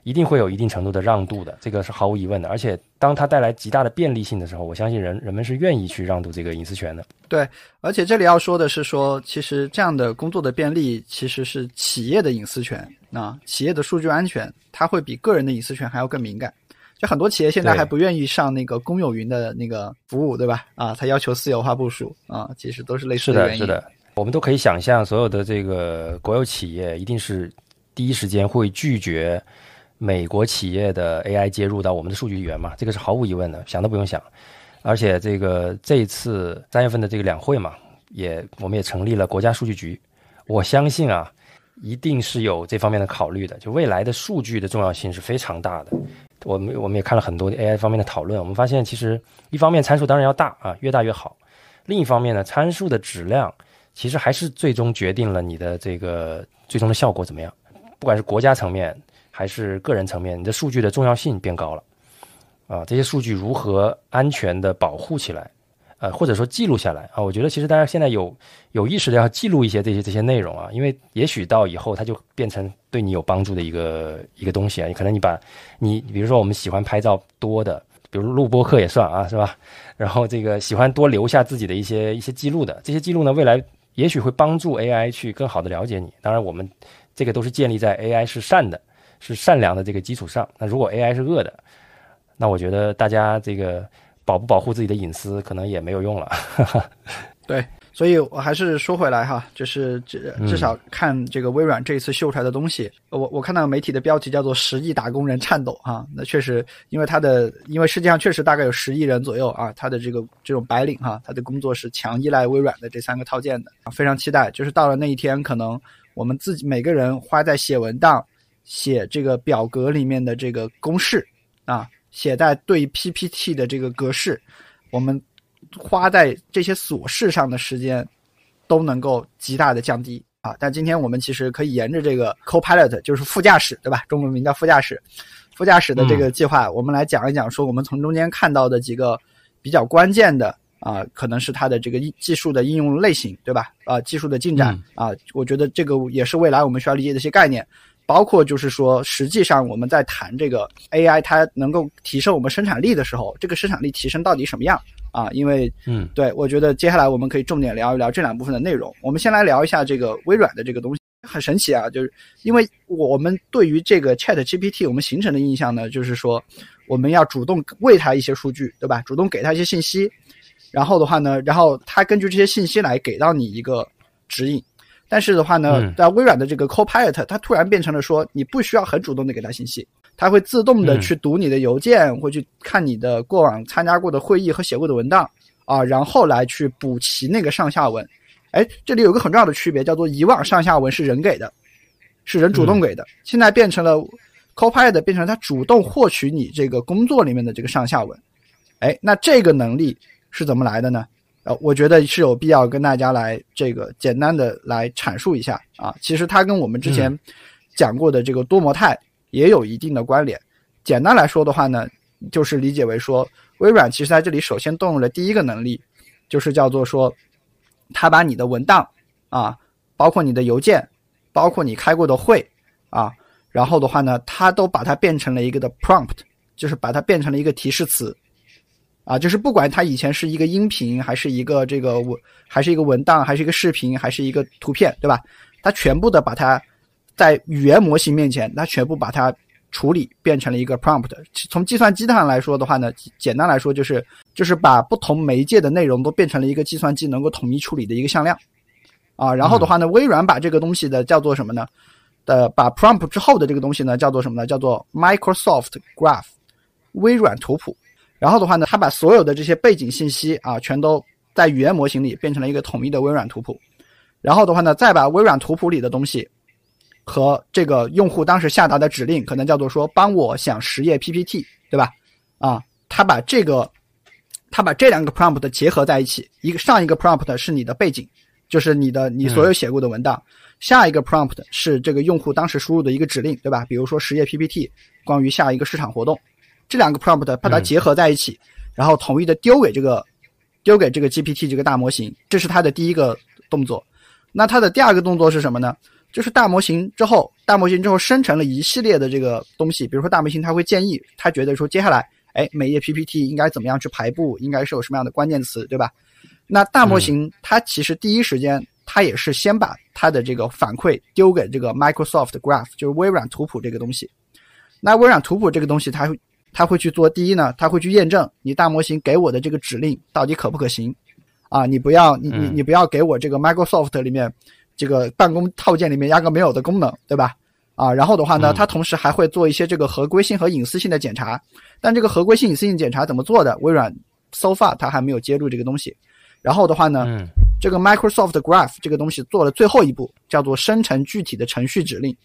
[0.02, 2.48] 一定会有一定程度的让渡的，这个是毫无疑问的。
[2.48, 7.04] 而且，当它带来极大的便利性的时候，我相信人人们是愿意去让渡这个隐私权的。
[7.28, 7.46] 对，
[7.80, 16.52] 而且这里要说的是，说其实这样的工作的便利，其实是企业的隐私权啊，企业的数据安全，它会比个人的隐私权还要更敏感。
[16.98, 20.66] 就很多企业现在还不愿意上那个公有云的那个服务，对吧？
[20.74, 23.60] 啊，它要求私有化部署啊，其实都是类似的原因。
[23.60, 27.52] 是的，是的，我们都可以想象，所有的这个国有企业一定是
[27.94, 29.40] 第一时间会拒绝。
[29.98, 34.22] 美国企业的 AI 接入到我们的数据源嘛，这个是毫无疑问的，想都不用想。
[34.82, 37.74] 而且这个这一次三月份的这个两会嘛，
[38.10, 40.00] 也我们也成立了国家数据局，
[40.46, 41.30] 我相信啊，
[41.82, 43.58] 一定是有这方面的考虑的。
[43.58, 45.92] 就未来的数据的重要性是非常大的。
[46.44, 51.36] 我们我们也看了很多 AI 方面的讨论，我们发现其实一方面参数当然要大啊，越大越好；
[51.86, 53.52] 另一方面呢，参数的质量
[53.94, 57.52] 其实还是最终决定了你的这个最终的效果怎么样。
[57.98, 58.96] 不管是国家层面
[59.38, 61.82] 还是个人层面，你的数据的重要性变高了。
[62.66, 65.48] 啊，这些数据如何安全的保护起来，
[65.98, 67.22] 呃，或者说记录下来啊？
[67.22, 68.36] 我觉得其实大家现在有
[68.72, 74.90] 有意识的要记录一些这些这些内容啊，因为也许到以后它就变成对你有帮助的一个一个东西啊。
[74.92, 75.38] 可能你把
[75.78, 79.56] 你比如说我们喜欢拍照多的，比如录播课也算啊，是吧？
[79.96, 83.62] 然后这个喜欢多留下自己的一些一些记录的，这些记录呢，未来
[83.94, 86.12] 也许会帮助 AI 去更好的了解你。
[86.20, 86.68] 当然，我们
[87.14, 88.80] 这个都是建立在 AI 是善的、
[89.20, 90.48] 是善良的这个基础上。
[90.58, 91.52] 那如果 AI 是恶的，
[92.36, 93.86] 那我觉得大家这个
[94.24, 96.30] 保不保护自己的隐私，可能也没有用了。
[97.48, 115.80] 对，所以我还是说回来哈，就是至至少看这个微软这一次秀出来的东西，我我看到媒体的标题叫做“十亿打工人颤抖”哈，那确实，因为他的，因为世界上确实大概有十亿人左右啊，他的这个这种白领哈，他的工作是强依赖微软的这三个套件的，非常期待，就是到了那一天，可能
[116.12, 118.22] 我们自己每个人花在写文档、
[118.68, 121.26] 写这个表格里面的这个公式
[121.64, 121.88] 啊。
[122.10, 124.40] 写在对 PPT 的这个格式，
[124.90, 125.20] 我们
[125.76, 128.04] 花在这些琐事上的时间
[128.66, 130.56] 都能够极大的降低啊！
[130.58, 134.04] 但今天我们其实可以沿着这个 Copilot，就是副驾驶，对吧？
[134.08, 135.00] 中文名叫副驾驶，
[135.54, 139.16] 副驾驶的这个计划，我们来讲一讲，说我们从中间看到的几个
[139.60, 143.70] 比较关键的啊，可能是它的这个技术的应用类型，对吧？
[143.84, 147.64] 啊，技术的进展啊，我觉得这个也是未来我们需要理解的一些概念。
[148.08, 154.80] 包括就是说，实际上我们在谈这个 AI，它能够提升我们生产力的时候，这个生产力提升到底什么样
[155.12, 155.28] 啊？
[155.32, 158.90] 因为，嗯，对我觉得接下来我们可以重点聊一聊这两部分的内容。
[159.02, 161.90] 我们先来聊一下这个微软的这个东西，很神奇啊！
[161.90, 162.10] 就是
[162.44, 166.42] 因为我们对于这个 Chat GPT，我们形成的印象呢，就是说
[166.86, 169.02] 我们要主动喂它一些数据，对吧？
[169.02, 170.10] 主动给它一些信息，
[170.70, 173.86] 然后的话呢，然后它根据这些信息来给到你一个
[174.28, 174.64] 指引。
[175.08, 185.28] 但是的话呢，在微软的这个 Copilot，它突然变成了说，你不需要很主动的给它信息，它会自动的去读你的邮件，会去看你的过往参加过的会议和写过的文档
[185.64, 188.06] 啊，然后来去补齐那个上下文。
[188.50, 191.52] 哎，这里有个很重要的区别，叫做以往上下文是人给的，
[192.24, 193.96] 是人主动给的，现在变成了
[194.54, 198.18] Copilot 变成它主动获取你这个工作里面的这个上下文。
[198.80, 199.96] 哎，那这个能力
[200.30, 201.06] 是怎么来的呢？
[201.48, 205.96] 呃，我觉得是有必要跟大家来这个简单的来阐述一下啊。
[205.98, 207.18] 其实它跟我们之前
[207.74, 208.94] 讲过的这个多模态
[209.30, 210.38] 也有一定的关联。
[210.84, 211.88] 简单来说的话呢，
[212.30, 213.26] 就是理解为说，
[213.60, 215.80] 微软其实在这里首先动用了第一个能力，
[216.28, 217.10] 就是叫做说，
[217.94, 218.86] 它把你的文档
[219.30, 219.56] 啊，
[219.96, 220.86] 包括你的邮件，
[221.32, 222.46] 包括你开过的会
[222.90, 223.10] 啊，
[223.50, 226.18] 然后的话呢，它都把它变成了一个的 prompt，
[226.56, 228.14] 就是把它变成了一个提示词。
[229.08, 232.14] 啊，就是不管它以前是一个音频，还是一个这个文，
[232.46, 235.18] 还是一个文档，还是一个视频，还是一个图片，对吧？
[235.62, 236.60] 它全部的把它
[237.16, 239.34] 在语言模型面前，它全部把它
[239.70, 241.08] 处理变成了一个 prompt。
[241.48, 248.36] 从计算机上来说的话呢，简单来说就是就是把不同媒介的内容都变成了一个计算机能够统一处理的一个向量。
[249.16, 251.66] 啊，然后的话呢，微软把这个东西的叫做什么呢？
[252.26, 254.46] 的把 prompt 之后的这个东西呢，叫做什么呢？
[254.46, 256.26] 叫做 Microsoft Graph，
[256.92, 257.74] 微软图谱。
[258.18, 261.02] 然后的话呢，它把所有的这些背景信息啊，全都
[261.34, 263.58] 在语言模型里变成了一个统一的微软图谱。
[264.20, 266.28] 然后的话呢，再把微软图谱里的东西
[267.04, 271.90] 和这个用户当时下达的指令，可能叫做说帮我想十页 PPT，对吧？
[272.38, 273.70] 啊，他把这个，
[274.50, 278.08] 他把这两个 prompt 结合在一起，一个上一个 prompt 是你的背景，
[278.48, 280.20] 就是你的你所有写过的文档，
[280.58, 283.64] 下一个 prompt 是这个用户当时输入的一个指令，对吧？
[283.66, 284.68] 比如说十页 PPT，
[285.04, 286.18] 关于下一个市场活动。
[286.68, 288.38] 这两个 prompt 把它结合在一起，
[288.74, 290.04] 然后统一的丢给这个
[290.62, 293.16] 丢给这个 GPT 这个大模型，这是它的第一个
[293.48, 293.82] 动作。
[294.32, 295.74] 那它的第二个动作是什么呢？
[296.12, 305.90] 就是大模型之后，大模型之后生成了一系列的这个东西，比如说大模型它会建议，它觉得说接下来，哎，每页 PPT 应该怎么样去排布，应该是有什么样的关键词，对吧？
[306.46, 314.08] 那大模型它其实第一时间，它也是先把它的这个反馈丢给这个 Microsoft Graph，就是微软图谱这个东西。
[314.80, 316.10] 那微软图谱这个东西，它
[316.50, 316.58] 会。
[316.58, 320.94] 他会去做第一呢，他会去验证你大模型给我的这个指令到底可不可行，
[321.48, 324.32] 啊，你不要你你你不要给我这个 Microsoft 里面
[324.76, 327.34] 这个办公套件里面压根没有的功能，对吧？
[327.76, 331.40] 啊，然后的话呢，嗯它同时还会做一些这个合规性和隐私性的检查。
[331.80, 333.56] 但这个合规性、隐私性检查怎么做的？
[333.58, 333.94] 微软
[334.32, 335.96] so far 它还没有揭露这个东西。
[336.42, 337.24] 然后的话呢，嗯
[337.60, 342.16] 这个 Microsoft Graph 这个东西做了最后一步，叫做生成具体的程序指令。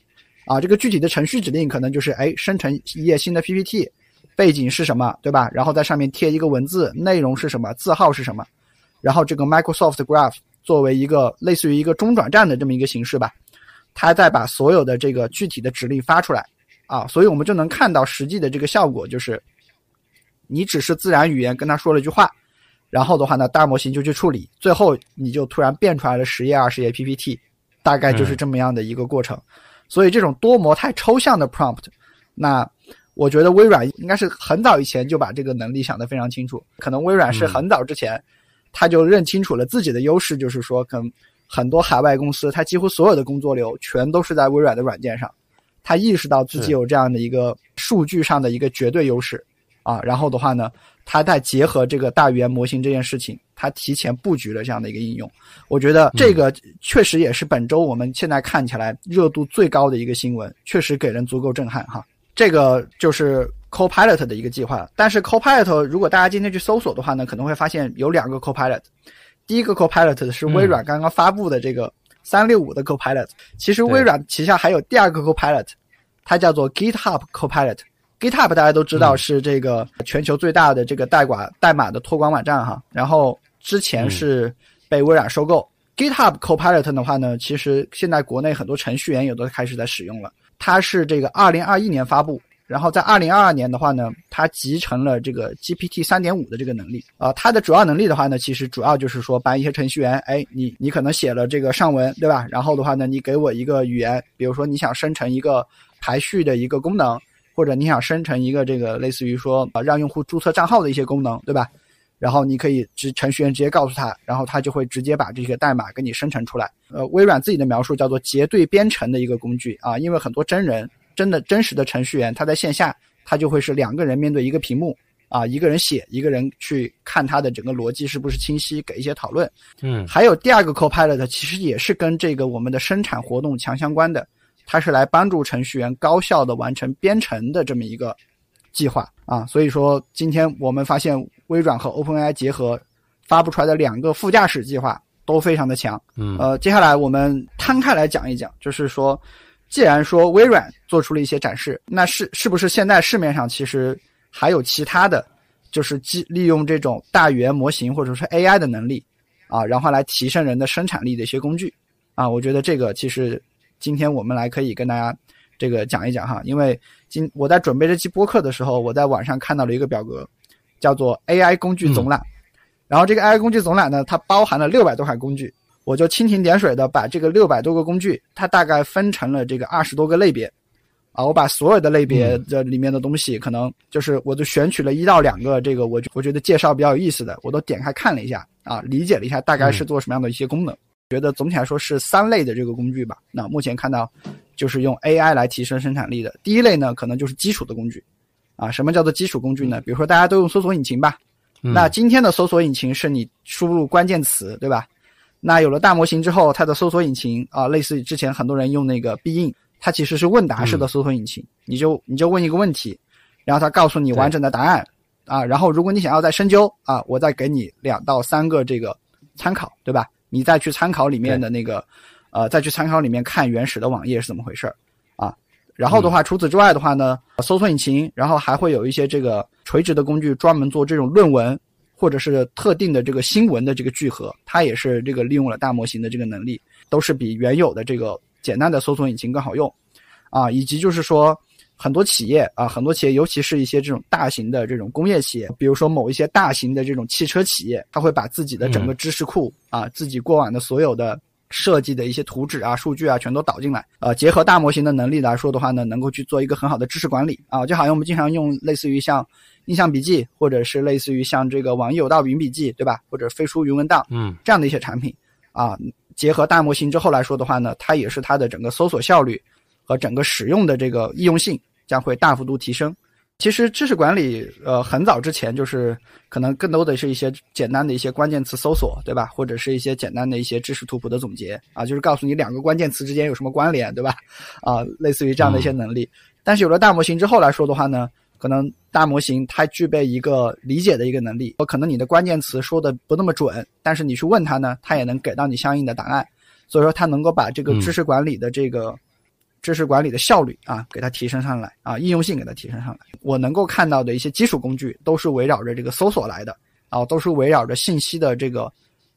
[0.45, 3.89] 啊，这个具体的程序指令可能就是哎，生成一页新的 PPT，
[4.35, 5.49] 背景是什么，对吧？
[5.51, 8.45] 然后在上面贴一个文字，内容是什么，字号是什么。
[9.01, 13.31] 然后这个 Microsoft Graph 作为一个类似于一个中转站的这么一个形式吧，
[13.93, 16.45] 它再把所有的这个具体的指令发出来
[16.87, 19.41] 啊，所以我们就能看到实际的这个效果就是，
[20.47, 22.31] 你只是自然语言跟他说了一句话，
[22.89, 27.39] 然后的话呢，大模型就去处理，最后你就突然变出来了十页、二十页 PPT，
[27.81, 29.39] 大概就是这么样的一个过程。
[29.89, 31.83] 所以这种多模态抽象的 prompt，
[32.33, 32.67] 那
[33.15, 38.21] 我觉得微软应该是很早以前就把这个能力想得非常清楚，可能微软是很早之前。
[38.75, 41.11] 他就认清楚了自己的优势，就是说，可能
[41.47, 45.29] 很多海外公司，它几乎所有的工作流全都是在微软的软件上。
[45.83, 49.45] 他意识到自己有这样的一个数据上的一个绝对优势
[49.83, 50.71] 啊，然后的话呢，
[51.05, 55.29] 他再结合这个大语言模型这件事情，他提前布局了这样的一个应用。
[55.67, 62.03] 我觉得这个确实也是本周我们现在看起来热度最高的一个新闻，确实给人足够震撼哈。
[62.35, 68.81] 这个就是 Copilot 的一个计划，但是 Copilot 如果大家今天去搜索的话呢，可能会发现有两个 Copilot。
[69.45, 71.91] 第一个 Copilot 是微软刚刚发布的这个
[72.23, 75.67] 三六五的 Copilot，、其实微软旗下还有第二个 Copilot，
[76.23, 77.79] 它叫做 GitHub Copilot。
[78.19, 84.53] GitHub 大家都知道是这个全球最大的这个代管代码的托管网站哈，然后之前是
[84.87, 85.67] 被微软收购。
[85.97, 90.31] GitHub Copilot 的话呢，其实现在国内很多程序员也都开始在使用了。
[90.59, 102.47] 它是这个二零二一年发布，然后在二零二二年的话呢，它集成了这个 GPT 三点五的这个能力啊、它的主要能力的话呢，其实主要就是说把一些程序员，哎，你你可能写了这个上文，对吧？
[102.49, 105.65] 然后的话呢，你给我一个语言，比如说你想生成一个
[105.99, 107.19] 排序的一个功能，
[107.53, 111.67] 或者你想生成一个这个类似于说啊让用户注册账号的一些功能，对吧？
[112.23, 116.71] 然后你可以直程序员直接告诉他，然后他就会直接把这个代码给你生成出来。
[116.89, 124.95] 呃，微软自己的描述叫做结对编程的一个工具啊，因为很多真人真的真实的程序员，他在线下他就会是两个人面对一个屏幕
[125.27, 129.51] 啊，一个人写，一个人去看他的整个逻辑是不是清晰，给一些讨论。
[129.81, 134.25] 嗯还有第二个 Copilot，其实也是跟这个我们的生产活动强相关的，
[134.65, 138.15] 它是来帮助程序员高效的完成编程的这么一个
[138.73, 139.45] 计划啊。
[139.45, 141.15] 所以说，今天我们发现
[141.47, 142.77] 微软和 OpenAI 结合
[143.25, 146.01] 发布出来的两个副驾驶计划都非常的强。
[146.17, 149.19] 嗯呃，接下来我们摊开来讲一讲，就是说，
[149.69, 153.97] 既然说微软做出了一些展示，那是是不是现在市面上其实
[154.29, 155.25] 还有其他的，
[155.71, 159.03] 就是基利用这种大语言模型或者是 AI 的能力
[159.47, 161.73] 啊，然后来提升人的生产力的一些工具
[162.15, 162.29] 啊？
[162.29, 163.41] 我觉得这个其实
[163.79, 165.17] 今天我们来可以跟大家
[165.63, 170.27] 这个讲一讲哈，因为今我在准备这期播客的时候，我在网上看到了一个表格，
[170.81, 172.21] 叫做 AI 工具总览。
[172.89, 175.53] 然后这个 AI 工具总览呢，它包含了六百多款工具，
[175.85, 180.51] 我就蜻蜓点水的把这个六百多个工具，它大概分成了这个二十多个类别，
[181.13, 190.75] 啊，我把所有的类别的里面的东西，可能就是我就选取了一到两个这个我我觉得介绍比较有意思的，我都点开看了一下啊，理解了一下大概是做什么样的一些功能。
[191.09, 193.17] 觉得总体来说是三类的这个工具吧。
[193.31, 194.11] 那目前看到
[194.55, 196.33] 就是用 AI 来提升生产力的。
[196.43, 198.03] 第一类呢，可能就是基础的工具，
[198.55, 199.81] 啊，什么叫做基础工具呢？
[199.81, 201.17] 比如说大家都用搜索引擎吧，
[201.61, 201.73] 嗯。
[201.73, 204.87] 那今天的搜索引擎是你输入关键词，对吧？
[205.39, 212.97] 那有了大模型之后，它的搜索引擎啊，类似于之前很多人用那个必应，它其实是问答式的搜索引擎，你就你就问一个问题，
[213.43, 214.85] 然后它告诉你完整的答案。
[215.25, 218.93] 啊，然后如果你想要再深究啊，我再给你两到三个这个
[219.35, 220.05] 参考，对吧？
[220.29, 221.81] 你再去参考里面的那个，
[222.33, 224.75] 呃，再去参考里面看原始的网页是怎么回事儿
[225.15, 225.33] 啊。
[225.75, 231.57] 然后的话，除此之外的话呢，搜索引擎，然后还会有一些这个垂直的工具，专门做这种论文
[231.95, 239.71] 或者是特定的这个新闻的这个聚合，它也是这个利用了大模型的这个能力，都是比原有的这个简单的搜索引擎更好用
[240.31, 240.49] 啊。
[240.49, 241.39] 以及就是说，
[241.75, 251.19] 很多企业啊，很多企业，尤其是一些这种大型的这种工业企业，比如说某一些大型的这种汽车企业，它会把自己的整个知识库、啊，自己过往的所有的
[251.53, 253.85] 设计的一些图纸啊、数据啊，全都导进来。
[253.99, 259.25] 呃，结合大模型的能力来说的话呢，能够去做一个很好的知识管理啊，就好像我们经常用类似于像
[259.65, 262.97] 印象笔记，或者是类似于像这个网易有道云笔记，对吧？
[263.07, 265.13] 或者飞书云文档，嗯这样的一些产品
[265.51, 265.77] 啊，
[266.15, 269.39] 结合大模型之后来说的话呢，它也是它的整个搜索效率
[269.83, 272.95] 和整个使用的这个易用性将会大幅度提升
[273.39, 275.97] 其实知识管理，呃，很早之前就是
[276.29, 279.25] 可能更多的是一些简单的一些关键词搜索，对吧？
[279.33, 284.15] 或者是一些简单的一些知识图谱的总结啊，就是告诉你两个关键词之间有什么关联，对吧？
[284.61, 286.09] 啊，类似于这样的一些能力。
[286.41, 296.25] 但是有了大模型之后来说的话呢，可能大模型它具备一个理解的一个能力，可能你的关键词说的不那么准，但是你去问它呢，它也能给到你相应的答案。
[296.69, 298.95] 所以说，它能够把这个知识管理的这个。
[299.63, 302.99] 知识管理的效率啊，给它提升上来啊，应用性给它提升上来。
[303.21, 306.55] 我能够看到的一些基础工具都是围绕着这个搜索来的
[306.89, 308.71] 啊，都是围绕着信息的这个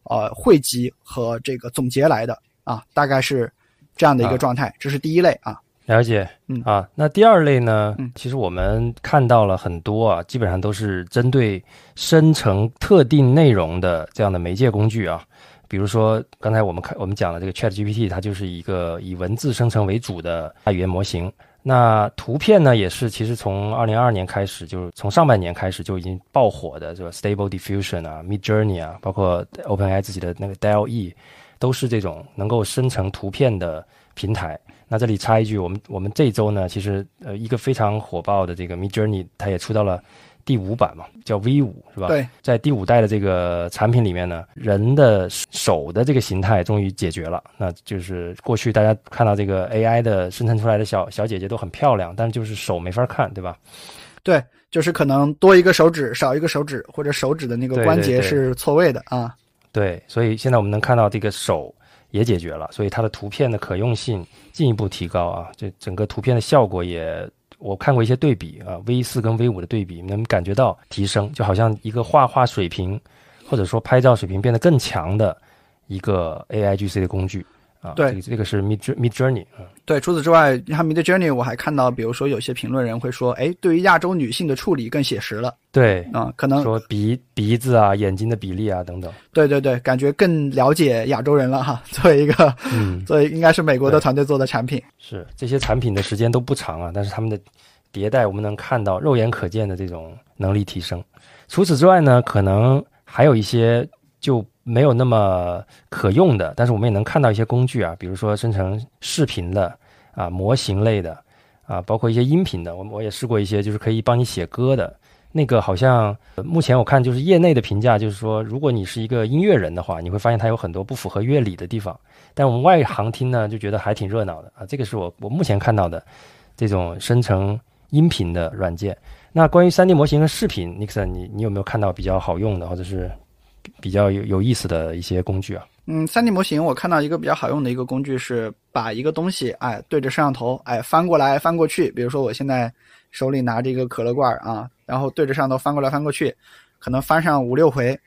[0.04, 3.52] 呃汇集和这个总结来的啊，大概是
[3.96, 4.72] 这样的一个状态。
[4.78, 7.96] 这是第一类啊，了解，嗯啊，那第二类呢？
[7.98, 11.62] 嗯，其实我们看到了很多啊，基本上都是针对
[11.96, 15.26] 生成特定内容的这样的媒介工具啊。
[15.68, 21.32] 比如说，刚才我们看我们讲的这个 Chat GPT，它就是一个以文字生成为主的大语言模型。
[21.62, 31.12] 那图片呢，也是其实从二零二二年开始，就是从上半年开始就已经爆火的，这个 Stable Diffusion 啊，Mid Journey 啊，包括 OpenAI 自己的那个 DALL-E，
[31.58, 34.56] 都是这种能够生成图片的平台。
[34.86, 40.00] 那这里插一句，我们我们这周呢，其实呃一个非常火爆的这个 Mid Journey，它也出到了。
[40.46, 42.06] 第五版嘛，叫 V 五是吧？
[42.06, 47.42] 对，在第五代的这个产品里面呢，人的手的这个形态终于解决了。
[47.58, 53.58] 那就是过去大家看到这个 AI 的生成出来的小小姐姐都很漂亮，但就是手没法看，对吧？
[54.22, 59.34] 对，就是可能多一个手指，少一个手指，或者手指的那个关节是错位的啊。
[59.72, 61.74] 对，所以现在我们能看到这个手
[62.12, 67.28] 也解决了，所以它的图片的可用性进一步提高啊，这整个图片的效果也。
[67.58, 73.00] 我看过一些对比啊，V 四跟 V 五的对比，能感觉到提升，就好像一个画画水平，
[73.48, 75.36] 或者说拍照水平变得更强的
[75.86, 77.46] 一个 AI GC 的工具。
[77.86, 79.62] 啊，对，这个是 Mid Mid Journey 啊。
[79.84, 85.54] 对，除此之外，你看 Mid Journey，我还看到，比如说有些评论人会说，哎，对于亚洲女性的处理更写实了。
[85.70, 89.12] 对，啊，可能说鼻鼻子啊、眼睛的比例啊等等。
[89.32, 91.80] 对对对，感觉更了解亚洲人了哈。
[91.92, 94.82] 作为一个，嗯， 作为应该是美国的团队做的产品。
[94.98, 97.38] 是这些产品的时间都不长啊，但是他们的
[97.92, 101.02] 迭代，我们能看到肉眼可见的这种能力提升。
[101.46, 104.44] 除此之外呢，可能还有一些就。
[104.68, 109.72] 没有那么可用的，但是我们也能看到一些工具啊，比如说生成视频的
[110.12, 111.16] 啊，模型类的
[111.66, 114.92] 啊，包括一些音频的，我我也试过一些，就是可以帮你写歌的
[115.30, 121.96] 那个，好像目前我看就是业内的评价，就是说如果你是一个音乐人的话，你会发现它有很多不符合乐理的地方，
[122.34, 126.04] 但我们外行听呢就觉得还挺热闹的啊，这个是我我目前看到的
[126.56, 127.56] 这种生成
[127.90, 128.98] 音频的软件。
[129.32, 133.08] 那关于三 D 模型和视频，Nixon，你你有没有看到比较好用的，或者是？
[133.80, 142.72] 比较有有意思的一些工具啊，嗯，三 D 模型我看到一个比较好用的一个工具是把一个东西，哎，对着摄像头，哎，翻过来翻过去，比如说我现在
[143.10, 146.34] 手里拿着一个可乐罐啊，然后对着摄像头翻过来翻过去，
[146.78, 147.98] 可能翻上五六回。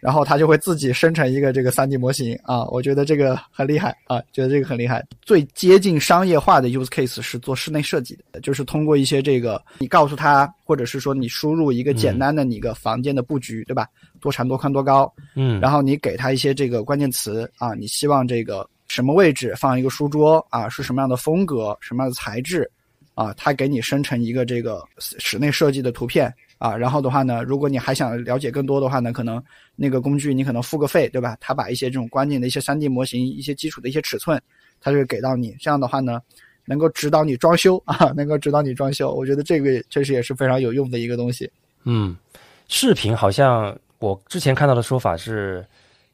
[0.00, 5.04] 然后它就会自己生成一个这个 3D 模型啊，我觉得这个很厉害啊，觉得这个很厉害。
[5.22, 13.88] 最接近商业化的 use case 是做室内设计的，就是通过一些这个，你告诉他，或者是说你输入一个简单的你个房间的布局，对吧？
[14.20, 22.70] 多长、多宽、多高，嗯，然后你给他一些这个关键词啊，你希望这个什么位置放一个书桌啊，是什么样的风格、什么样的材质
[23.14, 26.32] 啊，他给你生成一个这个室内设计的图片。
[26.58, 29.40] 啊，然后的话呢，如果你还想了解更多的话呢，可能
[29.76, 31.36] 那个工具你可能付个费，对吧？
[31.40, 34.42] 他把一些这种关键的一些 3D 模型、一些基础的一些尺寸，
[34.80, 35.54] 他就会给到你。
[35.60, 36.20] 这样的话呢，
[36.64, 39.14] 能够指导你装修 啊，能够指导你装修。
[39.14, 41.48] 我觉得这个确实也是非常有用的一个东西。
[41.84, 42.16] 嗯，
[42.66, 45.66] 视频好像我之前看到的说法是，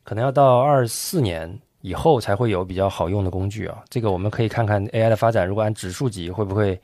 [0.02, 3.82] 可能要到二四年以后才会有比较好用的工具啊。
[3.90, 6.80] 这个我们可以看看 AI 的发展，如果按指数级会不会？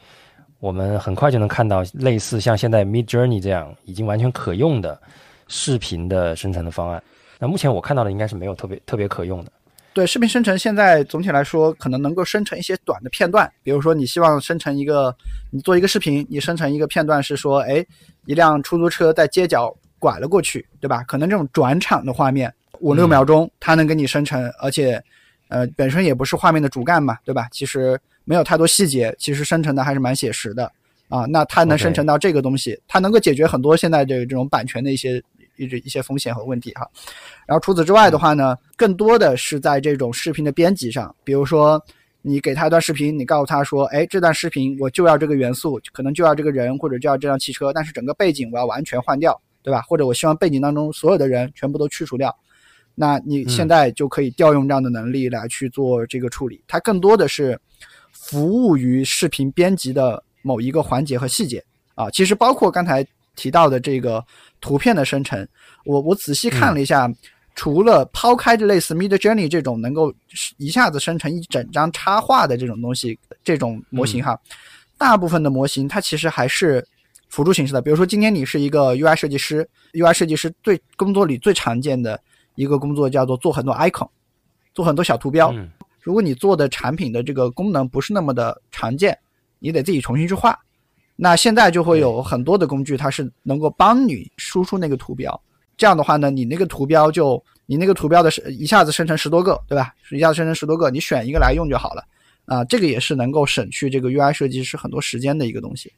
[0.58, 5.00] 我们很快就能看到类似像现在 Mid Journey 这样已经完全可用的
[5.48, 7.02] 视频的生成的方案。
[7.38, 9.50] 那目前我看到的应该是没有特别特别可用的。
[9.94, 15.16] 对，视频生成现在总体来说可能能够生成一些短的片段，比如说你希望生成一个，
[15.50, 17.82] 你做一个视频，你生成一个片段是说，哎，
[18.26, 21.04] 一辆出租车在街角拐了过去，对吧？
[21.04, 25.00] 可能这种转场的画面五六秒钟，它能给你生成，而且，
[25.46, 27.46] 呃，本身也不是画面的主干嘛，对吧？
[27.52, 27.96] 其实。
[28.25, 30.70] 没有太多细节，其实生成的还是蛮写实的
[31.08, 31.25] 啊。
[31.25, 35.20] 那它能生成到这个东西，它能够解决很多现在这个这种版权的一些
[35.56, 36.88] 一一些风险和问题哈。
[37.44, 41.83] 然后除此之外的话呢，更多的是在这种视频的编辑上，比如说
[42.22, 49.83] 你给他一段视频，你告诉他说，哎，这段视频我就要这个元素，可能就要这个人或者就要这辆汽车，但是整个背景我要完全换掉，对吧？
[49.83, 52.35] 或者我希望背景当中所有的人全部都去除掉，
[52.94, 56.63] 那你现在就可以调用这样的能力来去做这个处理。
[56.67, 57.61] 它更多的是。
[58.13, 62.11] 服务于视频编辑的某一个环节和细节啊。
[62.11, 64.23] 其实包括刚才提到的这个
[64.61, 65.46] 图片的生成，
[65.85, 67.11] 我我仔细看了一下，
[67.54, 70.13] 除了抛开这类似 Mid Journey 这种能够
[70.58, 74.38] 一下子生成一整张插画的这种东西，这种模型哈，
[74.98, 76.85] 大部分的模型它其实还是
[77.31, 77.81] 辅助形式的。
[77.81, 82.20] 比如说今天你是一个 UI 设计师，UI 设计师最工作里最常见的
[82.56, 84.08] 一个工作叫做做很多 icon，
[84.74, 85.50] 做很多小图标。
[85.52, 85.70] 嗯
[86.02, 89.16] 如果你做的产品的这个功能不是那么的常见，
[89.58, 90.58] 你得自己重新去画。
[91.14, 95.38] 那现在就会有很多的工具，它是能够帮你输出那个图标。
[95.76, 99.94] 这样的话呢，你那个图标就你那个图标的是一下子生成十多个，对吧？
[100.10, 102.02] 一下子生成十多个，你选一个来用就好了。
[102.46, 105.92] 啊，这个也是能够省去这个 UI 设计师很多时间的一个东西。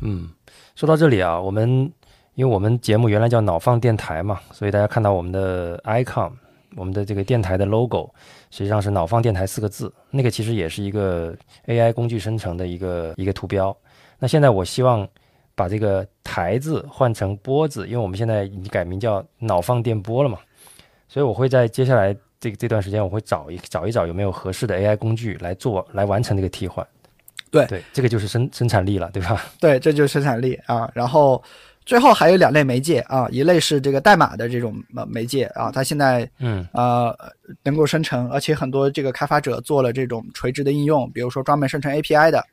[0.00, 0.30] 嗯，
[0.76, 1.90] 说到这里啊，我们
[2.34, 6.30] 因为我们节目原来叫脑放电台嘛，所以大家看到我们的 icon，
[6.76, 8.10] 我们的这个电台的 logo，
[8.50, 13.74] 实际上是脑放电台四个字，那个其实也是一个 AI 工具生成的一个一个图标。
[14.18, 15.08] 那现在我希望
[15.54, 20.38] 把这个台字换成波字，因为我们现在已经改名叫脑放电波了嘛，
[21.08, 26.86] 所以我会在接下来这这段时间，我会找一找一找有没有合适的 AI 工具来做来完成这个替换。
[27.50, 29.44] 对对，这个就是生生产力了，对吧？
[29.60, 30.90] 对，这就是生产力啊。
[30.94, 31.42] 然后
[31.84, 37.16] 最后还有两类媒介啊，一类是这个代码的这种呃媒介啊，它现在嗯呃
[37.62, 42.44] 能够生成，而且很多这个开发者做了这种垂直的应用，比如说专门生成 API 的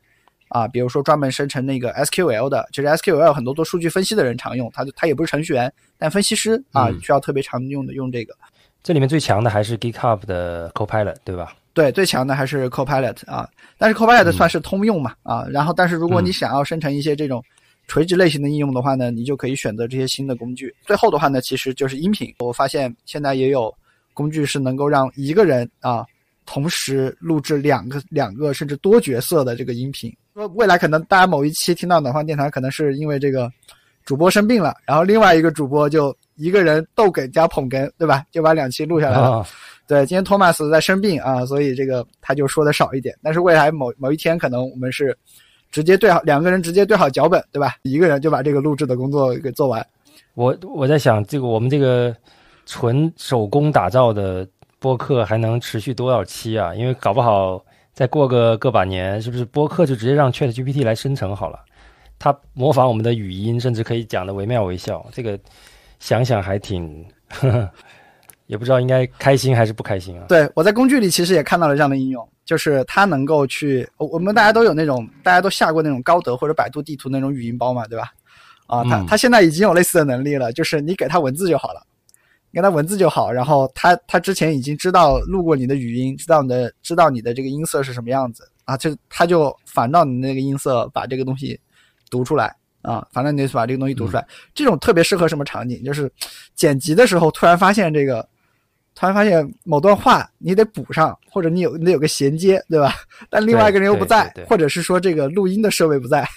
[0.49, 2.69] 啊，比如说专门生成那个 SQL 的。
[2.71, 8.35] 其实 SQL 很多做数据分析的人常用，他他也不是程序员，但分析师啊嗯需要特别常用的用这个。
[8.83, 11.55] 这里面最强的还是 GitHub 的 Copilot，对吧？
[11.73, 17.43] 对，最强的还是 Copilot 啊，但是 Copilot 算是通用嘛、啊，然后但是如果你嗯想要生成一些这种
[17.87, 20.73] 垂直类型的应用的话呢，你就可以选择这些新的工具。
[20.85, 23.73] 最后的话呢，其实就是音频，我发现现在也有
[24.13, 26.05] 工具是能够让一个人啊
[26.45, 30.15] 同时录制两个、两个甚至多角色的这个音频。
[30.33, 33.51] 说未来可能大家某一期听到暖放电台，可能是因为这个
[34.05, 38.23] 主播生病了，然后另外一个主播就一个人逗哏加捧哏，对吧？
[38.31, 39.39] 就把两期录下来了。
[39.39, 39.47] 啊，
[39.87, 43.15] 对，今天托马斯在生病啊，所以这个他就说的少一点。
[43.21, 45.15] 但是未来某某一天，可能我们是
[45.71, 47.75] 直接对好两个人直接对好脚本，对吧？
[47.83, 49.85] 一个人就把这个录制的工作给做完。
[50.35, 52.15] 我我在想，这个我们这个
[52.65, 54.47] 纯手工打造的
[54.79, 56.73] 播客还能持续多少期啊？
[56.73, 57.63] 因为搞不好
[57.93, 61.59] 再过个个把年，是不是播客就直接让 Chat GPT 来生成好了？
[62.17, 65.05] 它模仿我们的语音，甚至可以讲的惟妙惟肖。
[65.11, 65.37] 这个
[65.99, 67.71] 想想还挺，呵 呵
[68.47, 70.25] 也不知道应该开心还是不开心啊？
[70.27, 78.11] 对我在工具里其实也看到了这样的应用，就是它能够去，我我们大家都有那种，大家都下过那种高德或者百度地图那种语音包嘛，对吧？
[78.67, 81.81] 啊，它嗯它现在已经有类似的能力了，就是你给它文字就好了。
[82.55, 91.59] 你给它文字就好，然后它它之前已经知道录过你的语音，知道你的知道你的这个音色是什么样子啊，就它就反照你那个音色，把这个东西
[92.11, 94.23] 读出来啊，反正你得把这个东西读出来。
[94.53, 95.83] 这种特别适合什么场景？
[95.83, 96.07] 就是
[96.53, 98.23] 剪辑的时候突然发现这个，
[98.95, 102.93] 突然发现某段话你得补上，或者你有你得有个衔接，对吧？
[103.29, 106.27] 但另外一个人又不在，或者是说这个录音的设备不在，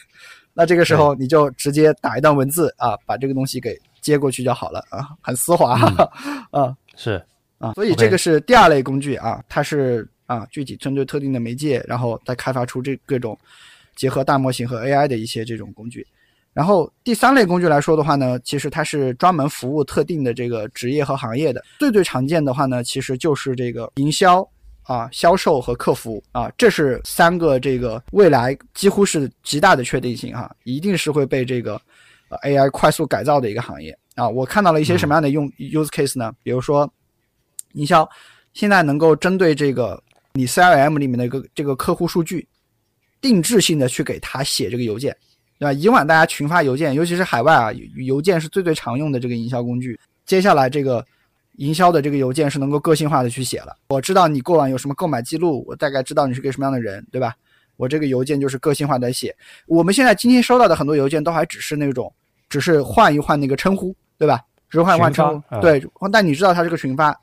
[0.54, 5.78] 那这个时候你就直接打一段文字啊，把这个东西给接过去就好了啊，很丝滑
[6.50, 7.22] 啊是，
[7.58, 13.38] 啊，所以这个是第二类工具啊，它是啊具体针对特定的媒介，然后再开发出这各种
[13.94, 16.06] 结合大模型和 AI 的一些这种工具。
[16.56, 21.62] 然后第三类工具来说的话呢，其实它是专门服务特定的这个职业和行业的。
[21.78, 24.42] 最最常见的话呢，其实就是这个营销
[24.84, 31.78] 啊、销售和客服啊，这是三个这个未来几乎是极大的确定性哈，一定是会被这个
[32.30, 34.26] 呃 AI 快速改造的一个行业啊。
[34.26, 36.32] 我看到了一些什么样的用、use case 呢？
[36.42, 36.90] 比如说
[37.74, 38.08] 营销，
[38.54, 40.02] 现在能够针对这个
[40.32, 42.48] 你 CRM 里面的一个这个客户数据，
[43.20, 45.14] 定制性的去给他写这个邮件。
[45.58, 45.72] 对吧？
[45.72, 49.98] 以往大家群发邮件，尤其是海外啊，邮件是最最常用的这个营销工具。
[50.24, 51.04] 接下来这个
[51.56, 53.74] 营销的这个邮件是能够个性化的去写了。
[53.88, 57.34] 我知道你过往有什么购买记录，我大概知道你是个什么样的人，对吧？
[57.76, 59.34] 我这个邮件就是个性化的写。
[59.66, 62.12] 我们现在今天收到的很多邮件都还只是那种，
[62.48, 64.40] 只是换一换那个称呼，对吧？
[64.68, 65.82] 只是换一换称呼，对。
[66.10, 67.14] 但你知道它是个群发，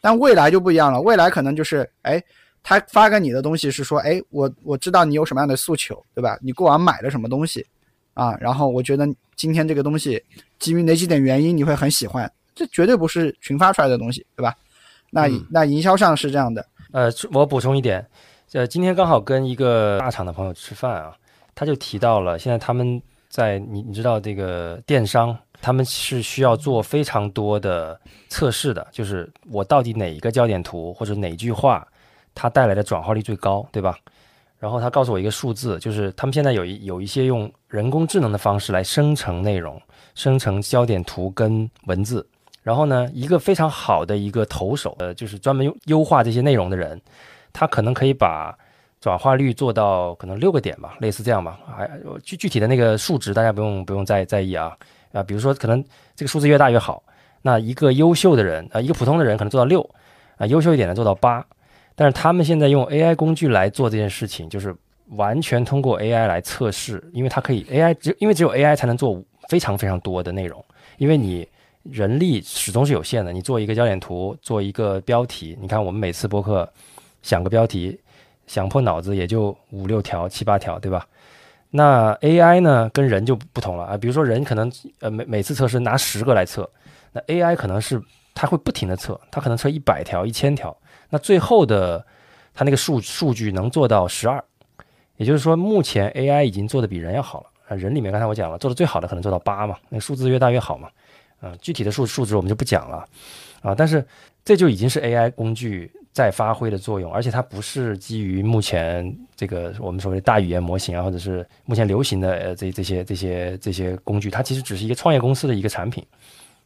[0.00, 2.22] 但未来就不一样了，未来可能就是，哎，
[2.68, 6.38] 他发给你的东西是说，哎，我我知道你有什么样的诉求，对吧？
[6.42, 7.64] 你过往买了什么东西，
[8.12, 10.22] 啊，然后我觉得今天这个东西
[10.58, 14.54] 基于哪几点原因你会很喜欢，这绝对不是群发出来的东西，对吧？
[15.08, 16.62] 那、嗯那营销上是这样的，
[16.92, 18.06] 呃，我补充一点，
[18.52, 21.16] 呃，今天刚好跟一个大厂的朋友吃饭啊，
[21.54, 23.00] 他就提到了，现在他们
[23.30, 27.98] 在你你知道这个电商，他们是需要做非常多的
[28.28, 31.88] 测试的，就是我到底哪一个焦点图或者哪句话，
[32.40, 33.98] 它带来的转化率最高，对吧？
[34.60, 39.80] 然后他告诉我一个数字，就是他们现在有一有一些用人工智能的方式来生成内容，
[40.14, 42.24] 生成焦点图跟文字。
[42.62, 47.00] 然后呢，一个非常好的一个投手，呃，就是专门优优化这些内容的人，
[47.52, 48.56] 他可能可以把
[49.00, 51.58] 转化率做到可能六个点吧，类似这样吧。
[51.76, 51.90] 还
[52.22, 54.76] 具具体的那个数值，大家不用不用在在意啊
[55.12, 55.84] 啊，比如说可能
[56.14, 57.02] 这个数字越大越好。
[57.42, 59.88] 那一个优秀的人啊，一个普通的人可能做到六
[60.36, 61.44] 啊，优秀一点的做到八。
[61.98, 64.74] 但是他们现在用 AI 工具来做这件事情，就是
[65.16, 70.64] 完全通过 AI 来测试，因为它可以 AI 只因为只有 AI 才能做非常非常多的内容，
[70.96, 71.46] 因为你。
[71.84, 76.70] 人力始终是有限的，你做一个焦点图，做一个标题，你看我们每次播客
[77.22, 77.98] 想个标题，
[78.46, 81.06] 想破脑子也就五六条、七八条，对吧？
[81.70, 83.96] 那 AI 呢，跟人就不同了啊。
[83.96, 84.70] 比如说人可能
[85.00, 86.68] 呃每每次测试拿十个来测，
[87.10, 87.98] 那 AI 可能是
[88.40, 90.74] 它会不停的测，它可能测一百条、一千条，
[91.10, 92.06] 那最后的
[92.54, 94.42] 它那个数数据能做到十二，
[95.16, 97.76] 也就是说目前 AI 已经做的比人要好了。
[97.76, 100.88] 人里面刚才我讲了，做的最好的可能做到八嘛，那数字越大越好嘛。
[101.40, 103.04] 嗯，具体的数数值我们就不讲了，
[103.60, 104.06] 啊，但是
[104.44, 116.06] 这就已经是 AI 工具在发挥的作用，而且它不是基于目前这个我们所谓的大语言模型啊，或者是目前流行的呃这这些这些这些工具，它其实只是一个创业公司的一个产品，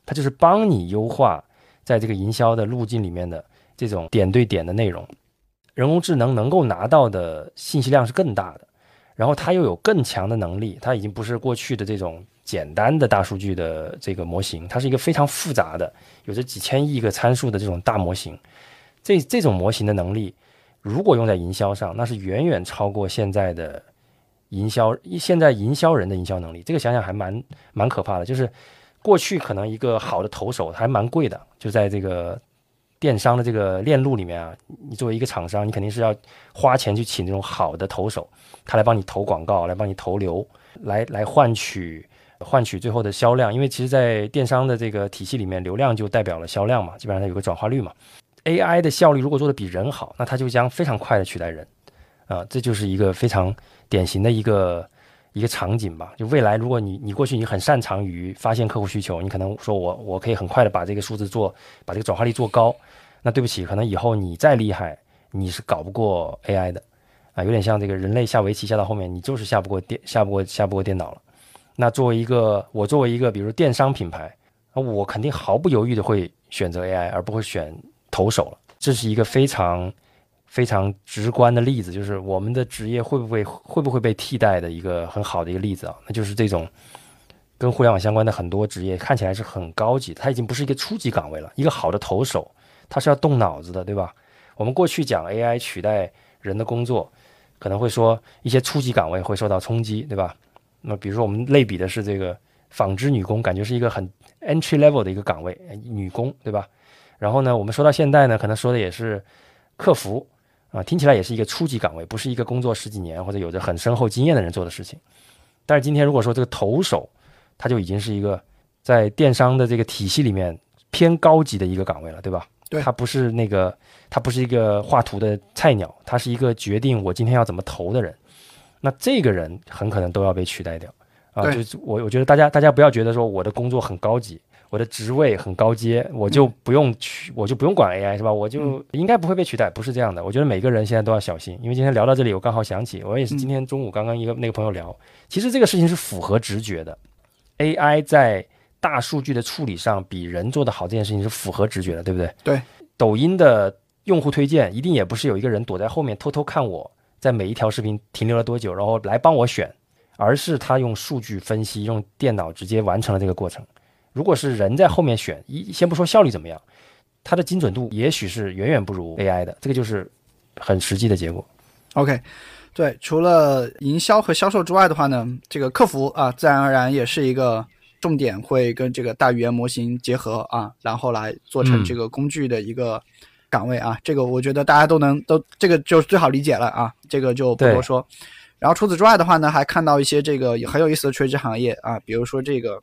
[0.05, 1.43] 它就是帮你优化
[1.85, 3.45] 在这个营销的路径里面的
[3.77, 5.07] 这种点对点的内容，
[5.75, 8.67] 人工智能能够拿到的信息量是更大的，
[9.15, 12.25] 然后它又有更强的能力，它已经不是过去的这种。
[12.45, 15.91] 简单的大数据的这个模型，它是一个非常复杂的，
[16.25, 18.37] 有着几千亿个参数的这种大模型。
[19.01, 20.35] 这这种模型的能力，
[20.81, 23.81] 如果用在营销上，那是远远超过现在的
[24.49, 26.65] 营销现在营销人的营销能力。
[26.65, 28.25] 这个想想还蛮蛮可怕的。
[28.25, 28.51] 就是
[29.03, 32.41] 过去可能一个好的投手还蛮贵的，就在这个
[32.99, 34.53] 电商的这个链路里面啊，
[34.89, 36.13] 你作为一个厂商，你肯定是要
[36.53, 38.29] 花钱去请这种好的投手，
[38.65, 40.45] 他来帮你投广告，来帮你投流，
[40.81, 42.05] 来来换取。
[42.45, 47.93] 换取最后的销量，因为其实，在电商的这个体系里面，流量就代表了销量嘛，基本上它有个转化率嘛。
[48.43, 51.65] AI 的效率如果做的比人好，那它就将非常快的取代人，
[52.27, 53.55] 啊，这就是一个非常
[53.89, 54.85] 典型的一个
[55.33, 56.13] 一个场景吧。
[56.17, 61.55] 就未来，如果你你过去你很擅长于发现客户需求，你可能说我我可以很快的把这个数字做，
[61.85, 62.75] 把这个转化率做高，
[63.23, 64.99] 那对不起，可能以后你再厉害，
[65.31, 66.83] 你是搞不过 AI 的，
[67.35, 71.23] 啊，有点像这个人类下围棋下到后面，你就是下不过电下不过下不过电脑了。
[71.75, 74.31] 那作为一个我作为一个比如电商品牌，
[74.75, 77.75] 那我肯定毫不犹豫的会选择 AI，而不会选
[78.11, 78.59] 投手了。
[78.79, 79.91] 这是一个非常
[80.53, 85.97] 非常直观的例子，就是我们的职业会不会会不会被替代的一个很好的一个例子啊。
[86.07, 86.69] 那就是这种
[87.57, 91.51] 跟互联网相关的很多职业看起来是很高级，它已经不是一个初级岗位了。
[91.55, 92.51] 一个好的投手，
[92.87, 94.15] 他是要动脑子的，对吧？
[94.55, 97.11] 我们过去讲 AI 取代人的工作，
[97.59, 100.37] 可能会说一些初级岗位会受到冲击，对吧？
[100.83, 102.37] 那比如说，我们类比的是这个
[102.69, 104.07] 纺织女工，感觉是一个很
[104.43, 106.69] entry level 的一个岗位，女工，对吧？
[107.19, 109.25] 然后呢，我们说到现在呢，可能说的也是
[109.79, 110.27] 客服
[110.73, 114.99] 啊，听起来也是一个初级岗位，不是一个工作十几年或者有着很深厚经验的人做的事情。
[115.65, 117.09] 但是今天如果说这个投手，
[117.57, 118.43] 他就已经是一个
[118.83, 120.59] 在电商的这个体系里面
[120.91, 122.47] 偏高级的一个岗位了，对吧？
[122.69, 123.77] 对，他不是那个，
[124.09, 128.15] 他不是一个画图的菜鸟，他是一个决定我今天要怎么投的人。
[128.81, 130.93] 那这个人很可能都要被取代掉
[131.35, 131.49] 啊！
[131.53, 134.41] 就是我，我觉得大家大家不要觉得说我的工作很高级，
[134.73, 138.33] 我的职位很高阶，我就不用去，我就不用管 AI 是吧？
[138.33, 140.25] 我就应该不会被取代，不是这样的。
[140.25, 144.97] 我觉得每个人现在都要小心，因为今天聊到这里，我刚好想起，我也是今天中午刚刚一个那个朋友聊，
[145.29, 146.97] 其实这个事情是符合直觉的
[147.59, 148.43] ，AI 在
[148.81, 152.35] 大数据的处理上比人做的好，这件事情是符合直觉的，对不对？
[152.43, 152.63] 对，
[152.97, 156.91] 抖音的用户推荐一定也不是有一个人躲在后面偷偷看我。
[157.21, 159.73] 在每一条视频停留了多久，然后来帮我选，
[160.17, 163.65] 而是他用数据分析，用电脑直接完成了这个过程。
[164.13, 166.61] 如果是人在后面选，一先不说效率怎么样，
[167.25, 170.11] 它的精准度也许是远远不如 AI 的，这个就是
[170.61, 171.45] 很实际的结果。
[171.95, 172.21] OK，
[172.75, 177.67] 对，除了营销和销售之外的话呢，这个客服啊，自然而然也是一个
[178.01, 183.03] 重点，会跟这个大语言模型结合啊，然后来做成这个工具的一个。
[183.53, 188.03] 岗位啊，这个我觉得大家都能都这个就最好理解了啊，这个就不多说。
[188.59, 192.83] 然后除此之外的话呢，还看到一些这个很有意思的垂直行业啊，比如说这个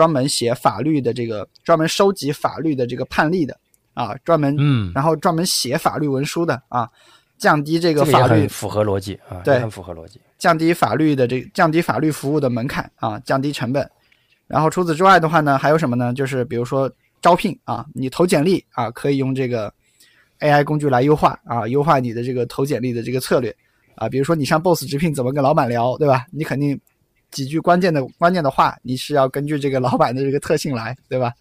[0.00, 3.54] 专门写法律的这个专门收集法律的这个判例的
[3.92, 6.88] 啊，专门嗯，然后专门写法律文书的啊，
[7.36, 13.86] 降低这个法律符合逻辑啊，对，很符合逻辑，降低法律的这降低法律服务的门槛啊，降低成本。
[14.46, 16.14] 然后除此之外的话呢，还有什么呢？
[16.14, 16.90] 就是比如说
[17.20, 19.70] 招聘啊，你投简历啊，可以用这个。
[20.40, 23.54] AI 工具来优化啊，优化你的这个投简历的这个策略
[23.94, 26.24] 啊，比如说你上 Boss 直聘怎么跟老板聊，对吧？
[26.32, 26.80] 你肯定
[27.30, 31.32] 几句关键的关键的话，你是要根据这个老板的这个特性来，对吧？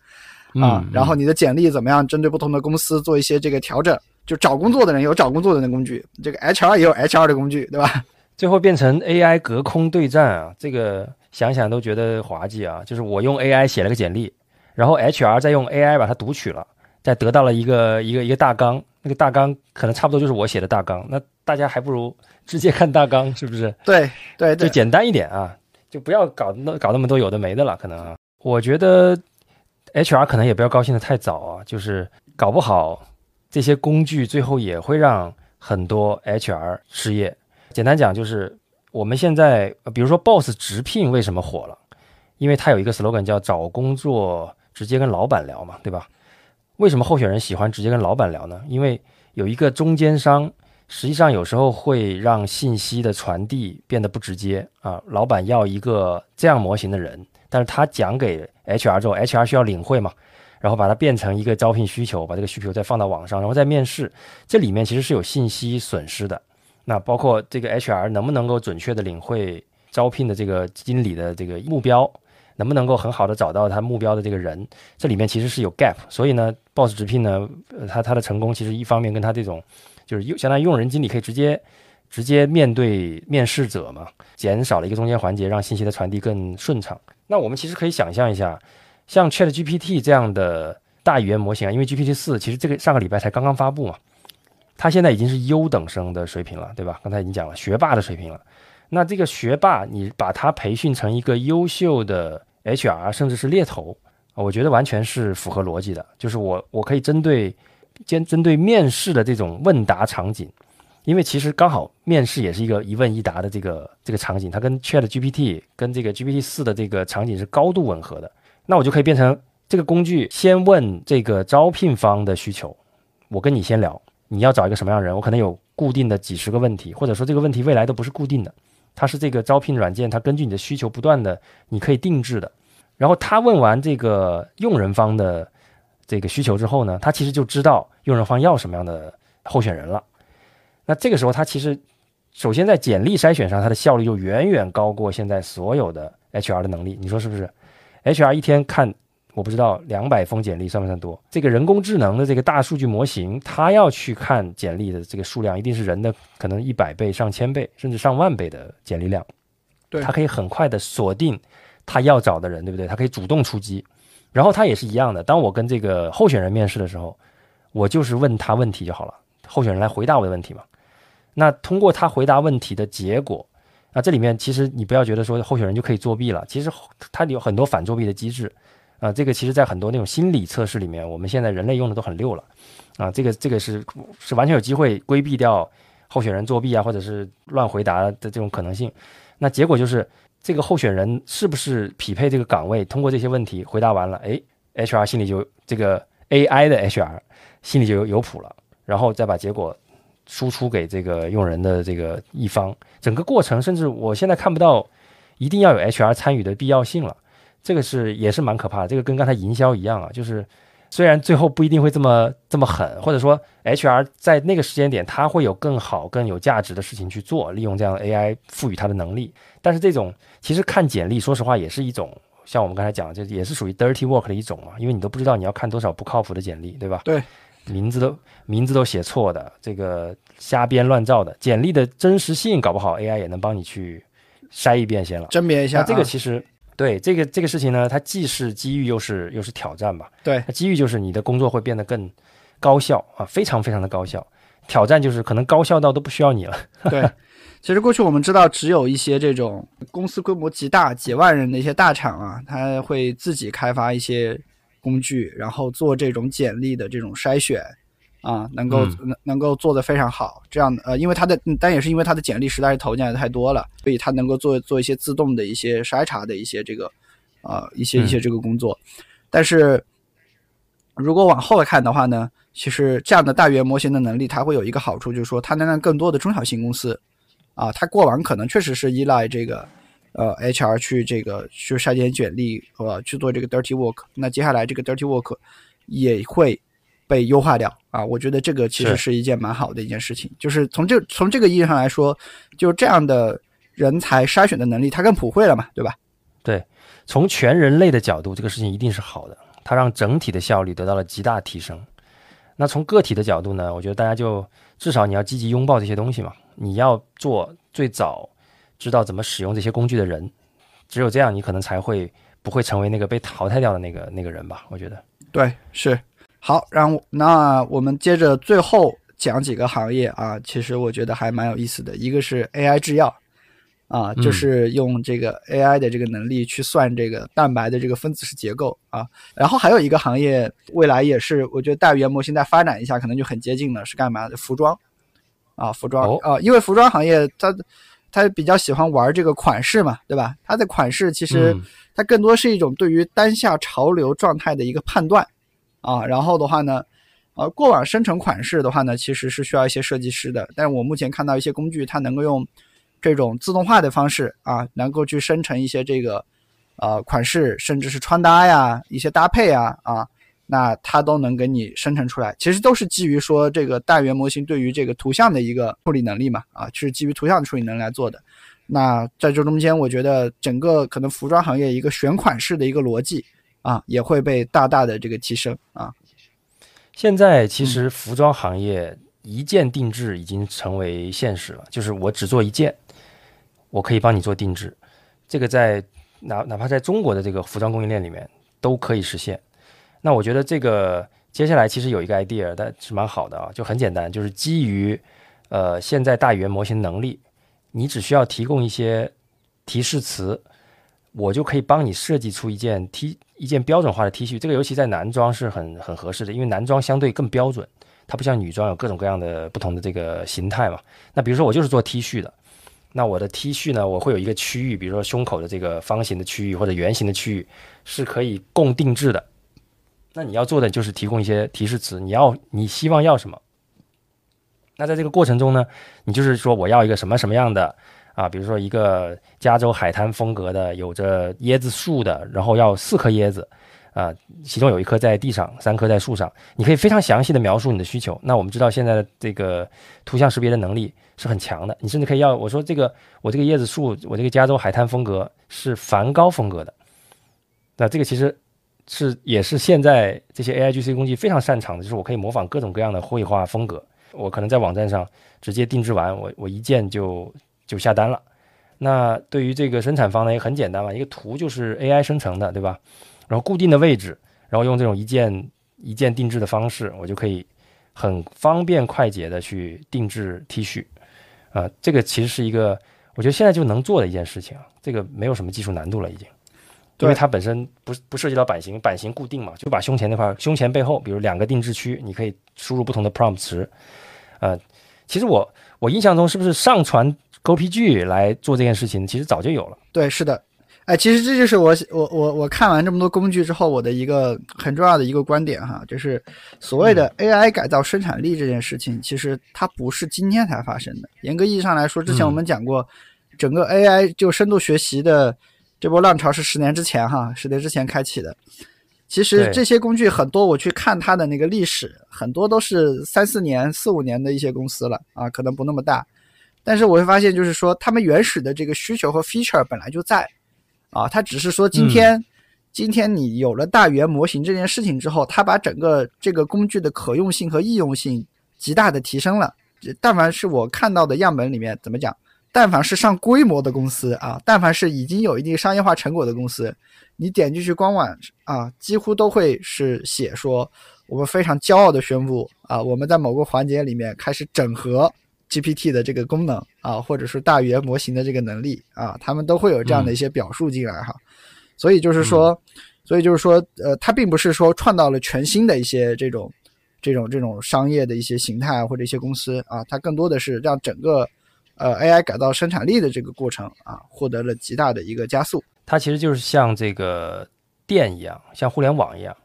[0.61, 2.05] 啊，然后你的简历怎么样？
[2.07, 3.97] 针对不同的公司做一些这个调整。
[4.25, 8.05] 就找工作的人有找工作的人工具，这个 HR 也有 HR 的工具，对吧？
[8.37, 12.83] 最后变成 AI 隔空对战啊，这个想想都觉得滑稽啊。
[12.85, 14.31] 就是我用 AI 写了个简历，
[14.75, 16.67] 然后 HR 再用 AI 把它读取了，
[17.01, 21.03] 再得到了一个一个一个大纲，那个大纲可能差不多就是我写的大纲。
[21.09, 22.15] 那大家还不如
[22.45, 23.73] 直接看大纲，是不是？
[23.83, 25.57] 对对对，就简单一点啊，
[25.89, 27.75] 就不要搞那搞那么多有的没的了。
[27.77, 29.17] 可能啊，我觉得
[29.93, 33.05] HR 可能也不要高兴的太早啊，就是搞不好。
[33.49, 37.35] 这些工具最后也会让很多 HR 失业。
[37.71, 38.55] 简单讲就是，
[38.91, 41.77] 我们现在比如说 Boss 直聘为什么火了？
[42.37, 46.07] 因为它有一个 slogan 叫“找工作直接跟老板聊”嘛，对吧？
[46.77, 48.61] 为什么候选人喜欢直接跟老板聊呢？
[48.67, 49.01] 因为
[49.33, 50.49] 有一个中间商，
[50.89, 55.01] 实际上有时候会让信息的传递变得不直接啊。
[55.07, 60.11] 老板要一个这样模型的人，但是他讲给 HR 之后，HR 需要领会嘛。
[60.59, 64.11] 然后把它变成一个招聘需求，把这个需求再放到网上，然后再面试，
[64.45, 66.41] 这里面其实是有信息损失的。
[66.83, 72.11] 那包括这个 HR 能不能够准确的领会招聘的这个经理的这个目标，
[72.57, 74.67] 能不能够很好的找到他目标的这个人，
[74.97, 75.95] 这里面其实是有 gap。
[76.09, 77.47] 所以呢，Boss 直聘呢，
[77.87, 79.63] 他他的成功其实一方面跟他这种
[80.09, 81.61] 就是用相当于用人经理可以直接
[82.09, 86.99] 直接面对面试者嘛，减少了一个中间环节，让信息的传递更顺畅。
[87.27, 88.59] 那我们其实可以想象一下。
[89.05, 93.95] 像 Chat GPT 这样的大语言模型啊，因为 GPT 四其实这个上个礼拜才刚刚发布嘛，
[94.77, 96.99] 它现在已经是优等生的水平了，对吧？
[97.03, 98.41] 刚才已经讲了学霸的水平了。
[98.87, 103.95] 那这个学霸，你把它培训成一个优秀的 HR，甚至是猎头，
[104.33, 106.03] 我觉得完全是符合逻辑的。
[106.17, 107.55] 就是我我可以针对
[108.05, 110.49] 兼针对面试的这种问答场景，
[111.03, 118.31] 因为其实刚好面试也是一个一问一答的这个这个场景，它跟 Chat GPT 跟这个 GPT 四的这个场景是高度吻合的。
[118.65, 119.37] 那我就可以变成
[119.67, 122.75] 这个工具，先问这个招聘方的需求，
[123.27, 125.15] 我跟你先聊，你要找一个什么样的人？
[125.15, 128.53] 我可能有固定的几十个问题，或者说这个问题未来都不是固定的，
[128.95, 131.39] 它是这个招聘软件，它根据你的需求不断的，
[131.69, 132.51] 你可以定制的。
[132.97, 135.49] 然后他问完这个用人方的
[136.09, 140.03] 这个需求之后呢，他其实就知道用人方要什么样的候选人了。
[140.87, 141.79] 那这个时候，他其实
[142.31, 147.47] 首先在简历筛选上，他的效率就远远高过现在所有的 HR 的能力，你说是不是
[148.05, 148.91] ？HR 一天看
[149.35, 151.21] 我不知道两百封简历算不算多？
[151.29, 159.23] 这个人工智能的这个大数据模型，它要去看简历的这个数量，一定是人的可能一百倍、上千倍，甚至上万倍的简历量。
[159.89, 161.39] 对，它可以很快的锁定
[161.85, 162.87] 他要找的人，对不对？
[162.87, 163.85] 它可以主动出击。
[164.31, 167.17] 然后他也是一样的，当我跟这个候选人面试的时候，
[167.71, 169.13] 我就是问他问题就好了，
[169.47, 170.63] 候选人来回答我的问题嘛。
[171.33, 173.45] 那通过他回答问题的结果。
[173.91, 176.69] 啊，这里面其实你不要觉得说候选人就可以作弊了，其实
[177.11, 178.51] 他有很多反作弊的机制，
[178.99, 182.43] 啊，这个其实在很多那种心理测试里面，我们现在人类用的都很溜了，
[182.97, 183.83] 啊，这个这个是
[184.19, 185.67] 是完全有机会规避掉
[186.07, 188.91] 候选人作弊啊，或者是乱回答的这种可能性。
[189.39, 190.07] 那结果就是
[190.41, 194.39] 这个候选人是不是匹配这个岗位，通过这些问题回答完了，哎
[194.75, 197.19] ，HR 心里就这个 AI 的 HR
[197.61, 199.75] 心里就有有谱了，然后再把结果。
[200.31, 202.71] 输出给这个用人的这个一方，
[203.01, 204.87] 整个过程甚至我现在看不到
[205.39, 207.17] 一定要有 HR 参与的必要性了，
[207.63, 208.87] 这个是也是蛮可怕的。
[208.87, 210.45] 这个跟刚才营销一样啊，就是
[210.89, 219.33] 虽然最后不一定会这么这么狠，或者说 HR 在那个时间点他会有更好更有价值的事情去做，利用这样 AI 赋予他的能力。
[219.61, 222.15] 但是这种其实看简历，说实话也是一种
[222.45, 227.01] 像我们刚才讲，就也是属于 dirty work 的一种嘛，因为你都不知道你要看多少不靠谱的简历，对吧？
[227.03, 227.21] 对。
[227.65, 228.17] 名字都
[228.47, 234.03] 名字都写错的，这个瞎编乱造的简历的真实性，搞不好 AI 也能帮你去
[234.51, 235.83] 筛一遍先了，甄别一下。
[235.83, 236.43] 这个其实
[236.79, 240.09] 对这个这个事情呢，它既是机遇，又是又是挑战吧。
[240.23, 242.09] 对，机遇就是你的工作会变得更
[242.59, 244.25] 高效啊，非常非常的高效。
[244.67, 246.57] 挑战就是可能高效到都不需要你了。
[246.89, 247.01] 对，
[247.61, 254.39] 其实过去我们知道，只有一些这种公司规模极大、几万人的一些大厂啊，它会自己开发一些。
[254.81, 257.61] 工具，然后做这种简历的这种筛选，
[258.21, 260.43] 啊，能够能能够做得非常好。
[260.49, 266.91] 这样呃，因为他的，但也是因为他的简历实在是投进来的太多了，所以他能够做做一些自动的一些筛查的一些这个，
[267.41, 268.77] 呃，一些一些这个工作。
[269.29, 269.83] 但是，
[270.95, 276.99] 如果往后来看的话呢，其实这样的大语言模型的能力，它会有一个好处，就是说它能让更多的中小型公司，
[277.55, 279.67] 啊，它过往可能确实是依赖这个。
[280.13, 285.37] 呃，HR 去这个去筛选简历和去做这个 dirty work，那接下来这个 dirty work
[285.85, 286.59] 也会
[287.07, 290.29] 被优化掉啊，我觉得这个其实是是一件蛮好的一件事情。
[290.39, 292.17] 就是从这从这个意义上来说，
[292.57, 293.39] 就这样的
[293.73, 295.95] 人才筛选的能力，它更普惠了嘛，对吧？
[296.43, 296.63] 对
[297.05, 301.79] 从全人类的角度，这个事情一定是好的，它让整体的效率得到了极大提升。
[302.55, 304.45] 那从个体的角度呢，我觉得大家就
[304.77, 308.29] 至少你要积极拥抱这些东西嘛，你要做最早
[308.77, 310.29] 知道怎么使用这些工具的人，
[310.87, 312.11] 只有这样，你可能才会
[312.41, 314.65] 不会成为那个被淘汰掉的那个那个人吧？
[314.69, 315.01] 我觉得。
[315.31, 315.99] 对，是
[316.39, 316.65] 好。
[316.71, 321.95] 然后那我们接着最后讲几个行业啊，其实我觉得还蛮有意思的。
[321.95, 323.07] 一个是 AI 制药
[323.87, 329.05] 啊，嗯就是用这个 AI 的这个能力去算这个蛋白的这个分子式结构啊。
[329.35, 334.37] 然后还有一个行业，未来也是我觉得大语言模型再发展一下，可能就很接近了，是干嘛的？
[334.37, 334.77] 服装
[335.55, 337.53] 啊，服装哦啊，因为服装行业它
[338.11, 340.35] 它比较喜欢玩这个款式嘛，对吧？
[340.43, 341.53] 它的款式其实。
[341.53, 341.61] 嗯
[341.95, 345.27] 它更多是一种对于当下潮流状态的一个判断
[345.81, 346.05] 啊。
[346.05, 346.83] 然后的话呢，
[347.35, 350.47] 呃，过往生成款式的话呢，其实是需要一些设计师的。
[350.55, 352.45] 但是我目前看到一些工具，它能够用
[353.01, 356.23] 这种自动化的方式啊，能够去生成一些这个
[356.75, 360.05] 呃款式，甚至是穿搭呀、一些搭配啊啊，
[360.45, 362.35] 那它都能给你生成出来。
[362.39, 368.21] 其实都是基于说这个大语言模型对于这个图像的一个处理能力嘛啊，是基于图像处理能来做的。
[368.71, 373.23] 那在这中间，我觉得整个可能服装行业一个选款式的一个逻辑
[373.61, 375.93] 啊，也会被大大的这个提升啊。
[376.93, 382.75] 现在其实服装行业一件定制已经成为现实了，就是我只做一件，
[383.69, 384.75] 我可以帮你做定制。
[385.27, 385.83] 这个在
[386.21, 388.29] 哪哪怕在中国的这个服装供应链里面
[388.59, 389.39] 都可以实现。
[390.01, 394.99] 那我觉得这个接下来其实有一个 idea，但是蛮好的啊，就很简单，就是基于
[395.49, 397.19] 呃现在大语言模型能力，
[397.71, 399.11] 你只需要提供一些
[399.65, 400.41] 提示词，
[401.13, 404.37] 我就可以帮你设计出一件 T 一件标准化的 T 恤。
[404.37, 407.67] 这个尤其在男装是很很合适的，因为男装相对更标准，
[408.05, 410.77] 它不像女装有各种各样的不同的这个形态嘛。
[411.13, 412.31] 那比如说我就是做 T 恤的，
[412.91, 417.47] 那我的 T 恤呢，我会有一个区域，比如说胸口的这个方形的区域或者圆形的区域
[417.85, 419.23] 是可以供定制的。
[420.13, 423.41] 那你要做的就是提供一些提示词，你要你希望要什么？
[424.75, 425.65] 那在这个过程中呢，
[426.05, 427.75] 你就是说我要一个什么什么样的
[428.19, 433.47] 啊，比如说一个加州海滩风格的，有着椰子树的，然后要四颗椰子
[433.93, 434.13] 啊，
[434.43, 438.19] 其中有一颗在地上，三颗在树上，你可以非常详细的描述你的需求。
[438.21, 439.65] 那我们知道现在的这个
[440.03, 446.73] 图像识别的能力是很强的，你甚至可以要我说这个我这个椰子树，我这个加州海滩风格是梵高风格的，
[447.77, 448.37] 那这个其实。
[448.91, 455.07] 是，也是现在这些 AI GC 工具非常擅长的，就是我可以模仿各种各样的绘画风格，我可能在网站上
[455.41, 457.31] 直接定制完，我我一键就
[457.69, 458.19] 就下单了。
[458.79, 462.79] 那对于这个生产方呢，也很简单嘛，一个图就是 AI 生成的，对吧？
[463.27, 464.17] 然后固定的位置，
[464.49, 467.45] 然后用这种一键一键定制的方式，我就可以
[467.93, 470.83] 很方便快捷的去定制 T 恤
[471.51, 472.79] 啊、这个其实是一个
[473.15, 476.27] 我觉得现在就能做的一件事情啊，这个没有什么技术难度了已经。
[476.99, 483.69] 因为它本身不不涉及到版型，版型固定嘛，就把胸前那块胸前背后，比如两个定制区，你可以输入不同的 prompt 词。
[484.39, 484.59] 呃，
[485.07, 485.49] 其实我
[485.79, 489.77] 我印象中是不是上传 GoPG 来做这件事情，其实早就有了。
[489.91, 490.43] 对，是的。
[490.85, 496.19] 哎，其实这就是我我我我看完这么多工具之后，我的一个很重要的一个观点哈，就是
[496.59, 501.07] 所谓的 AI 改造生产力这件事情，其实它不是今天才发生的。
[501.21, 502.83] 严格意义上来说，之前我们讲过，
[503.37, 505.37] 整个 AI 就深度学习的
[505.79, 508.35] 这波浪潮是十年之前哈，十年之前开启的。
[509.07, 516.03] 其实这些工具很多，我去看它的那个历史，很多都是三四年、四五年的一些公司了啊，可能不那么大。
[516.63, 520.27] 但是我会发现，就是说他们原始的这个需求和 feature 本来就在，
[520.91, 522.23] 啊，它只是说今天、
[522.71, 528.25] 今天你有了大语言模型这件事情之后，它把整个这个工具的可用性和易用性
[528.57, 529.53] 极大的提升了。
[529.79, 532.15] 这但凡是我看到的样本里面，怎么讲？
[532.51, 536.75] 但凡是上规模的公司啊，但凡是已经有一定商业化成果的公司，
[537.15, 538.07] 你点进去官网
[538.43, 540.69] 啊，几乎都会是写说，
[541.07, 545.11] 我们非常骄傲的宣布啊，我们在某个环节里面开始整合
[545.49, 551.15] GPT 的这个功能啊，或者是大语言模型的这个能力啊，他们都会有这样的一些表述进来哈。
[551.75, 552.61] 所以就是说，
[553.05, 556.51] 所以就是说，呃，它并不是说创造了全新的一些这种、
[557.01, 561.25] 这种、这种商业的一些形态或者一些公司啊，它更多的是让整个
[561.75, 565.63] 呃 AI 改造生产力的这个过程啊，获得了极大的一个加速。
[565.85, 567.47] 它其实就是像这个
[567.87, 569.35] 电一样，像互联网一样，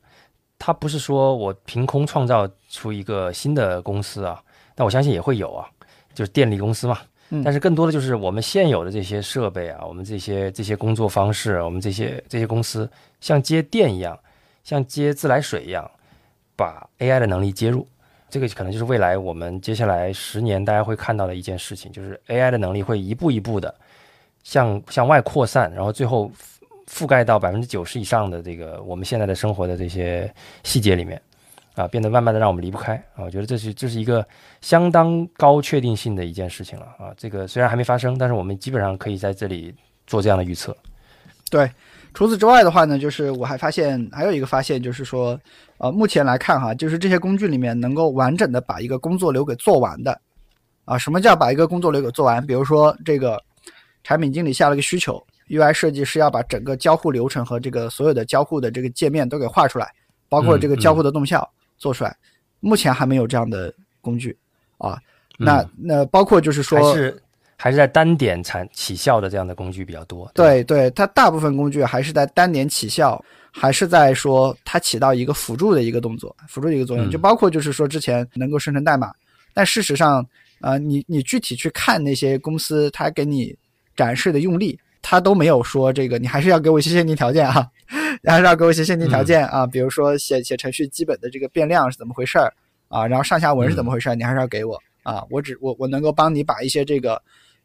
[0.59, 4.43] 它不是说我凭空创造出一个新的公司啊，
[4.75, 5.71] 但我相信也会有啊，
[6.15, 6.99] 就是电力公司嘛。
[7.31, 12.89] 嗯但是更多的就是我们现有的这些设备啊，我们这些这些工作方式，我们这些这些公司
[13.21, 14.17] 像接电一样，
[14.63, 15.91] 像接自来水一样，
[16.55, 17.89] 把 AI 的能力接入
[18.29, 23.75] 这个可能就是未来我们接下来十年大家会看到的一件事情，就是 AI 的能力会一步一步的
[24.43, 26.31] 向向外扩散，然后最后
[26.87, 31.21] 覆盖到百分之九十以上的这个我们现在的生活的这些细节里面，
[31.75, 33.25] 啊，变得慢慢的让我们离不开啊。
[33.25, 34.27] 我觉得这是这是一个
[34.61, 37.13] 相当高确定性的一件事情了啊。
[37.17, 39.75] 这个虽然还没发生，但是我们基本上可以在这里
[40.07, 40.77] 做这样的预测。
[41.51, 41.71] 对，
[42.13, 45.39] 除此之外的话呢，就是我还发现还有一个发现，就是说，
[45.79, 50.19] 呃，目前来看哈，就是这些工具里面能够完整的把一个工作流给做完的，
[50.85, 52.45] 啊，什么叫把一个工作流给做完？
[52.45, 53.41] 比如说这个
[54.03, 59.93] 产品经理下了个需求，UI 设计师要把整个交互流程和这个所有的交互的这个界面都给画出来，
[60.29, 61.49] 包括这个交互的动效
[61.79, 62.17] 做出来，
[62.61, 64.37] 目前还没有这样的工具
[64.79, 64.99] 啊。
[65.39, 66.93] 那那包括就是说。
[66.93, 67.23] 还是
[67.57, 70.31] 还是在单点产起效的这样的工具比较多。
[70.35, 77.09] 对对，它大部分工具还是在单点起效，还是在说它起到一个辅助的一个动作，辅助的一个作用。
[77.11, 79.13] 就包括就是说之前能够生成代码，
[79.55, 80.27] 但事实上，
[80.61, 83.57] 呃，你你具体去看那些公司，它给你
[83.97, 87.67] 展示的用例，它都没有说这个，你还是要给我一些限定条件啊，
[88.33, 92.53] 还是要给我一些限定条件啊，比如说写写程序基本的这个变量是怎么回事儿
[92.89, 97.21] 啊，然后上下文是怎么回事儿，你还是要给我啊，我只我我能够帮你把一些这个。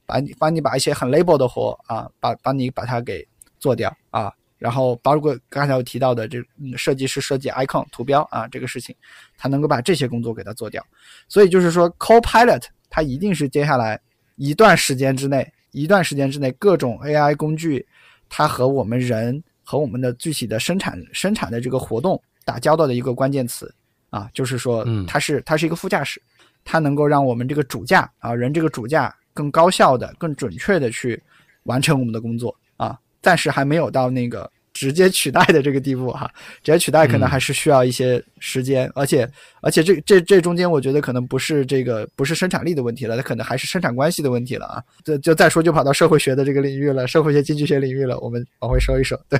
[0.05, 3.23] 把你帮你把一些很 label 的活啊，把帮你把它给
[3.59, 6.39] 做掉啊，然后包括刚才我提到的这
[6.75, 8.95] 设计师设计 icon 图标啊这个事情，
[9.37, 10.83] 他能够把这些工作给他做掉。
[11.27, 14.01] 所以就是说，Copilot 它一定是接下来
[14.35, 17.85] 一段时间之内，一段时间之内各种 AI 工具，
[18.29, 23.71] 它和我们人和我们的具体的生产生产的这个活动打交道的一个关键词
[24.09, 26.19] 啊，就是说，它是它是一个副驾驶，
[26.65, 29.15] 它能够让我们这个主驾啊人这个主驾。
[29.31, 31.21] 更高效的、更准确的去
[31.63, 36.31] 完成我们的工作啊，暂时还没有到那个直接取代的这个地步哈。
[36.63, 39.29] 直接取代可能还是需要一些时间，而且
[39.61, 44.81] 而且这这这中间，我觉得可能不是这个不是生产力的问题了，它可能还是生产关系的问题了啊。
[45.03, 49.19] 这就再说就跑到社会学的这个领域了，社会学、经济学领域了，我们往回收一收。
[49.27, 49.37] 对，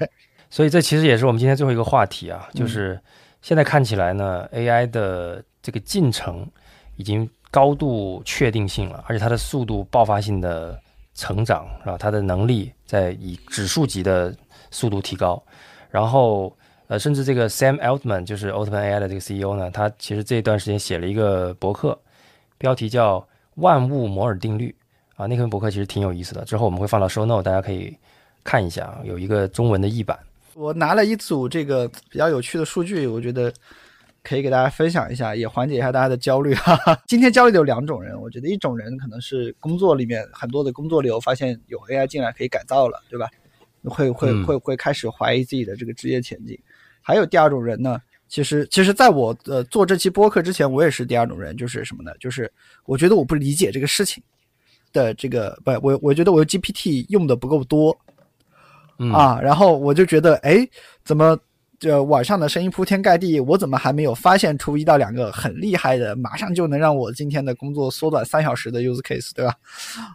[0.49, 2.99] 所以这其实也是我们今天最后一个话题啊，就是
[3.41, 6.45] 现在看起来呢，AI 的这个进程
[6.97, 7.29] 已经。
[7.51, 10.79] 高度确定性了，而且它的速度爆发性的
[11.15, 11.97] 成长，是吧？
[11.97, 14.31] 它的能力在以指数级的
[14.71, 15.41] 速度提高，
[15.89, 16.55] 然后
[16.87, 21.97] 呃，甚至这个 Sam Altman 就是奥特曼 AI 的这个 CEO 呢，他其实这一段时间写了一个博客，
[22.57, 23.19] 标题叫
[23.55, 24.73] 《万物摩尔定律》
[25.21, 27.95] 啊，那篇博客其实挺有意思的，之后我们会放到 Show Note，大家可以
[28.43, 30.17] 看一下啊，有一个中文的译版。
[30.53, 33.53] 我拿了一组这个比较有趣的数据，我觉得。
[34.21, 36.99] 可以给大家分享一下，也缓解一下大家的焦虑哈哈。
[37.07, 43.29] 今天焦虑的有两种人，我觉得一种人可能是工作里面很多的工作流发现有 AI 进来可以改造了，对吧？
[43.83, 46.57] 会会会会开始怀疑自己的这个职业前景。
[47.01, 52.11] 还有第二种人呢，其实其实在我呃做这期播客之前，我也是第二种人，就是什么呢？
[52.19, 52.51] 就是
[52.85, 54.23] 我觉得我不理解这个事情
[54.91, 57.97] 的这个不，我我觉得我 GPT 用的不够多
[59.13, 60.67] 啊，然后我就觉得哎，
[61.03, 61.39] 怎么？
[61.81, 69.55] 这网上的声音铺天盖地，我怎么还没有发现出一到两个很厉害的，马上就能让我今天的工作缩短三小时的 use case，对吧？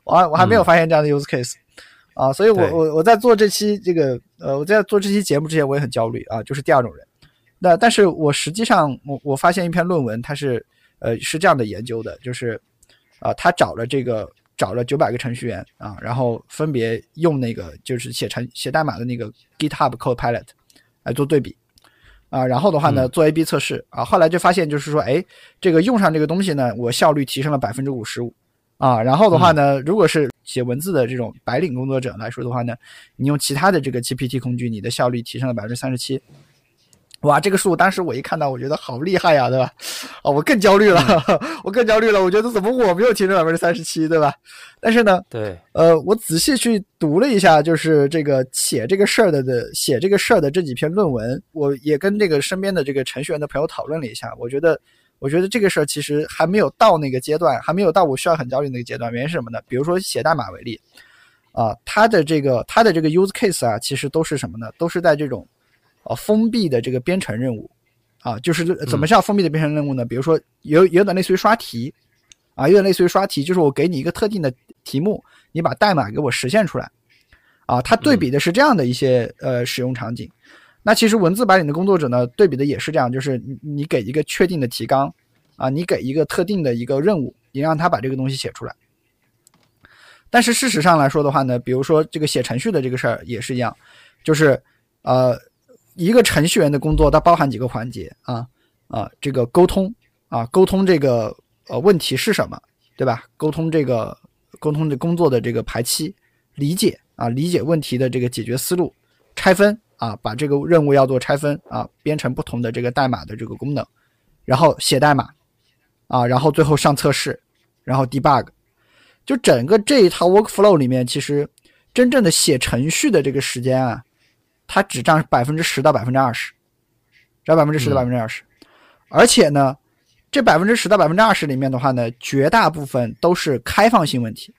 [0.04, 1.54] 我我还没有发现这样的 use case，
[2.14, 7.06] 啊，所以我我我在做这期这个呃，我在做这期节目之前，我也很焦虑啊，就是第二种人。
[7.58, 10.64] 那但是我实际上我我发现一篇论文，它是
[11.00, 12.60] 呃是这样的研究的，就是
[13.20, 20.46] 啊，他找了这个找了九百个程序员啊，然后分别用那个就是写程写代码的那个 GitHub Copilot。
[21.06, 21.54] 来做对比，
[22.30, 25.22] 啊，然后的话呢，做 A/B 测试啊，后来就发现就是说，哎，
[25.60, 28.34] 这个用上这个东西呢，我效率提升了百分之五十五，
[28.78, 32.74] 啊，然后的话呢，如果是写文字的这种白领工作者来说的话呢，
[33.16, 36.20] 你用其他的这个 GPT 工具，你的效率提升了百分之三十七。
[37.20, 39.72] 哇，这个数当时我一看到，我觉得好厉害呀，对吧？
[40.22, 41.00] 啊， 我更焦虑了，
[41.64, 42.22] 我更焦虑了。
[42.22, 44.30] 我觉得怎么我没有提升百分之三十七，对吧？
[44.78, 54.30] 但是呢，对，呃，我仔细去读了一下，就是这个写这个事儿的的写这个事儿的这几篇论文，我也跟这个身边的这个程序员的朋友讨论了一下。
[54.38, 54.78] 我觉得，
[55.24, 59.10] 我觉得这个事儿其实还没有到那个阶段，还没有到我需要很焦虑那个阶段。
[59.10, 59.58] 原因是什么呢？
[59.66, 60.78] 比如说写代码为例，
[61.52, 64.70] 啊，它的这个它的这个 use case 啊，其实都是什么呢？
[64.76, 65.48] 都是在这种。
[66.02, 67.70] 啊，封闭的这个编程任务，
[68.20, 70.04] 啊，就是怎么叫封闭的编程任务呢？
[70.04, 71.94] 比如说，有有点类似于刷题，
[72.54, 74.52] 啊，有点类似于刷题，就是我给你一个特定的
[74.84, 76.90] 题目，你把代码给我实现出来，
[77.64, 80.30] 啊，它对比的是这样的一些呃使用场景。
[80.84, 85.12] 那其实文字白领的工作者呢，对比的也是这样，就是你给一个确定的提纲，
[85.56, 88.76] 啊，你给一个特定的一个任务，你让他把这个东西写出来。
[90.30, 93.76] 但是事实上来说的话呢，比如说这个写程序的这个事儿也是一样，
[94.22, 94.62] 就是
[95.02, 95.36] 呃。
[95.96, 98.44] 一个程序员的工作，它包含几个环节啊
[98.88, 99.94] 啊，这个沟通
[100.26, 101.32] 啊，沟通这个
[101.68, 102.60] 呃问题是什么，
[102.96, 103.22] 对吧？
[103.36, 104.18] 沟通这个
[104.58, 106.12] 沟通的工作的这个排期，
[106.56, 108.92] 理解啊，理解问题的这个解决思路，
[109.36, 113.84] 拆分啊，把这个任务要做拆分啊，编成不同的这个代码的这个功能，
[114.44, 115.28] 然后写代码
[116.08, 117.38] 啊，然后最后上测试，
[117.82, 118.46] 然后 debug，
[119.24, 121.48] 就整个这一套 workflow 里面，其实
[121.92, 124.02] 真正的写程序的这个时间啊，
[124.66, 126.52] 它只占百分之十到百分之二十，
[127.44, 128.42] 占百分之十到百分之二十，
[129.08, 129.76] 而且呢。
[130.30, 134.52] 这百分之十到百分之二十里面的话呢，绝大部分都是开放性问题。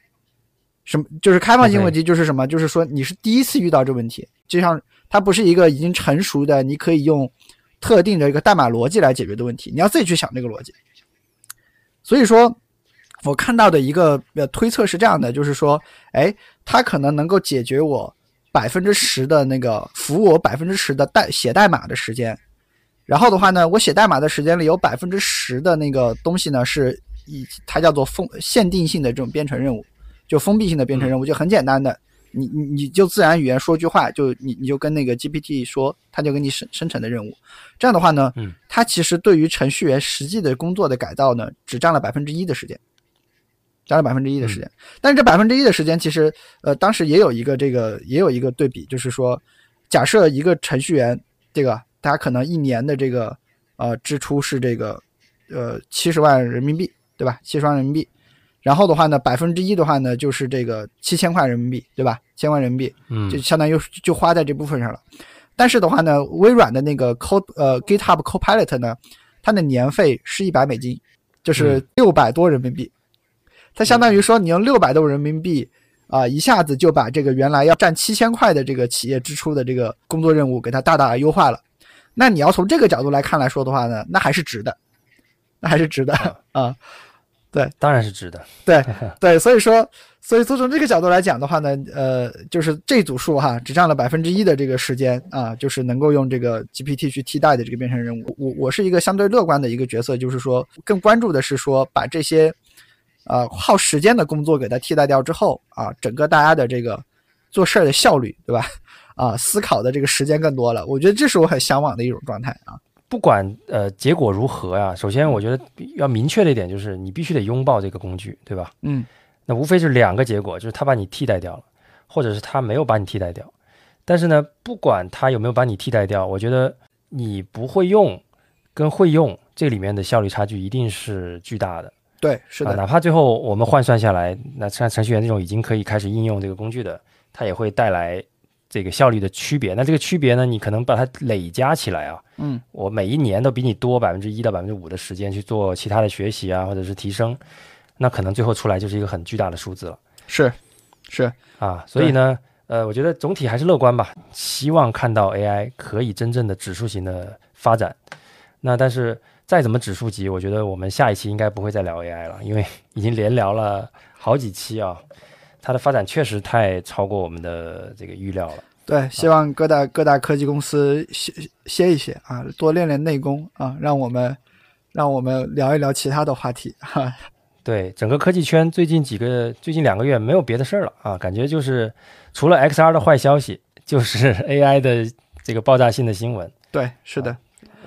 [0.85, 1.05] 什么？
[1.21, 2.47] 就是开放性问题，就是什么？
[2.47, 7.31] 就是说你是第一次遇到这问题，就像它不是一个已经成熟的，你可以用
[7.79, 10.73] 特定的一个代码逻辑来解决的问题，你要自己去想这个逻辑。
[12.03, 12.55] 所以说，
[13.23, 15.81] 我看到的一个呃推测是这样的，就是说，
[16.11, 16.33] 哎，
[16.63, 18.13] 它可能能够解决我
[18.51, 22.37] 百分之十的那个服务我百分之十的代写代码的时间。
[23.05, 29.85] 然后的话呢，我写代码的时间里有百分之十的那个东西呢，是以它叫做封限定性的这种编程任务，
[30.27, 31.99] 就封闭性的编程任务，就很简单的，
[32.35, 37.33] 你你你就自然语言说句话，就你你就跟那个 GPT 说，它就给你生生成的任务。
[37.79, 42.79] 这样的话呢，嗯，它其实对于程序员实际的工作的改造呢，只占了百分之一的时间，
[43.85, 44.69] 占了百分之一的时间。
[45.01, 49.41] 但是这百分之一的时间，其实呃，当时也有一个这个也有一个对比，就是说，
[49.89, 51.19] 假设一个程序员
[51.53, 51.81] 这个。
[52.01, 53.35] 大家可能一年的这个
[53.77, 55.01] 呃支出是这个
[55.49, 57.39] 呃七十万人民币，对吧？
[57.41, 58.07] 七十万人民币，
[58.65, 62.19] 然后的话呢，百分之一的话呢，就是这个七千块人民币，对吧？
[62.35, 64.99] 千万人民币，嗯，就相当于就花在这部分上了。
[65.55, 68.95] 但是的话呢，微软的那个 Co 呃 GitHub Copilot 呢，
[69.43, 70.99] 它的年费是一百美金，
[71.43, 72.91] 就是六百多人民币。
[73.75, 75.69] 它相当于说，你用六百多人民币
[76.07, 81.59] 啊，一下子就把这个原来要占七千块的这个企业支出的这个工作任务，给它大大的优化了。
[82.15, 84.75] 那你要从这个角度来看来说的话呢，那还是值的，
[85.59, 86.15] 那还是值的
[86.51, 86.75] 啊，
[87.55, 88.83] 对，当然是值的，对
[89.17, 89.89] 对，所以说，
[90.19, 98.35] 所以说从这个角度来讲的话呢，呃，就是这组数哈，只占了百分之一的这个时间啊，就是能够用这个 GPT 去替代的这个编程任务。
[98.37, 102.53] 我我是一个相对乐观的一个角色，就是说更关注的是说把这些
[103.23, 107.01] 呃耗时间的工作给它替代掉之后啊，整个大家的这个
[107.51, 108.67] 做事儿的效率，对吧？
[109.15, 112.75] 啊，思考的这个时间更多了，我觉得这是我很向往的一种状态啊。
[113.07, 115.59] 不管呃结果如何呀，首先我觉得
[115.95, 118.71] 要明确的一点就是，你必须得拥抱这个工具，对吧？
[118.81, 119.05] 嗯，
[119.45, 121.63] 那无非是两个结果，就是它把你替代掉了，
[122.07, 123.45] 或者是它没有把你替代掉。
[124.03, 126.75] 但是呢，不管它有没有把你替代掉，我觉得
[127.09, 128.19] 你不会用
[128.73, 131.93] 跟会用这里面的效率差距一定是巨大的。
[132.19, 132.75] 对，是的。
[132.75, 136.99] 哪怕最后我们换算下来，那像程序员这种已经可以开始应用这个工具的，
[137.31, 138.23] 它也会带来。
[138.75, 140.45] 这个效率的区别，那这个区别呢？
[140.45, 147.37] 你可能把它累加起来啊，嗯，我每一年都比你多百分之一到百分之五的时间去做其他的学习啊，或者是提升，
[147.95, 149.97] 那可能最后出来就是一个很巨大的数字了。
[150.27, 150.51] 是，
[151.07, 157.95] 是啊，所以呢，呃，我觉得总体还是乐观吧，希望看到 AI 可以真正的指数型的发展。
[158.59, 164.97] 那但是再怎么指数级，我觉得我们下一期应该不会再聊 AI 了，因为已经连聊了好几期啊。
[165.65, 168.63] 它的发展确实太超过我们的这个预料了。
[168.85, 171.33] 对，希望各大各大科技公司歇
[171.65, 174.37] 歇一歇啊，多练练内功啊，让我们
[174.91, 177.11] 让我们聊一聊其他的话题哈。
[177.63, 181.91] 对，整个科技圈最近几个最近两个月没有别的事儿了啊，感觉就是
[182.31, 185.11] 除了 XR 的坏消息，就是 AI 的
[185.43, 186.47] 这个爆炸性的新闻。
[186.69, 187.35] 对，是的。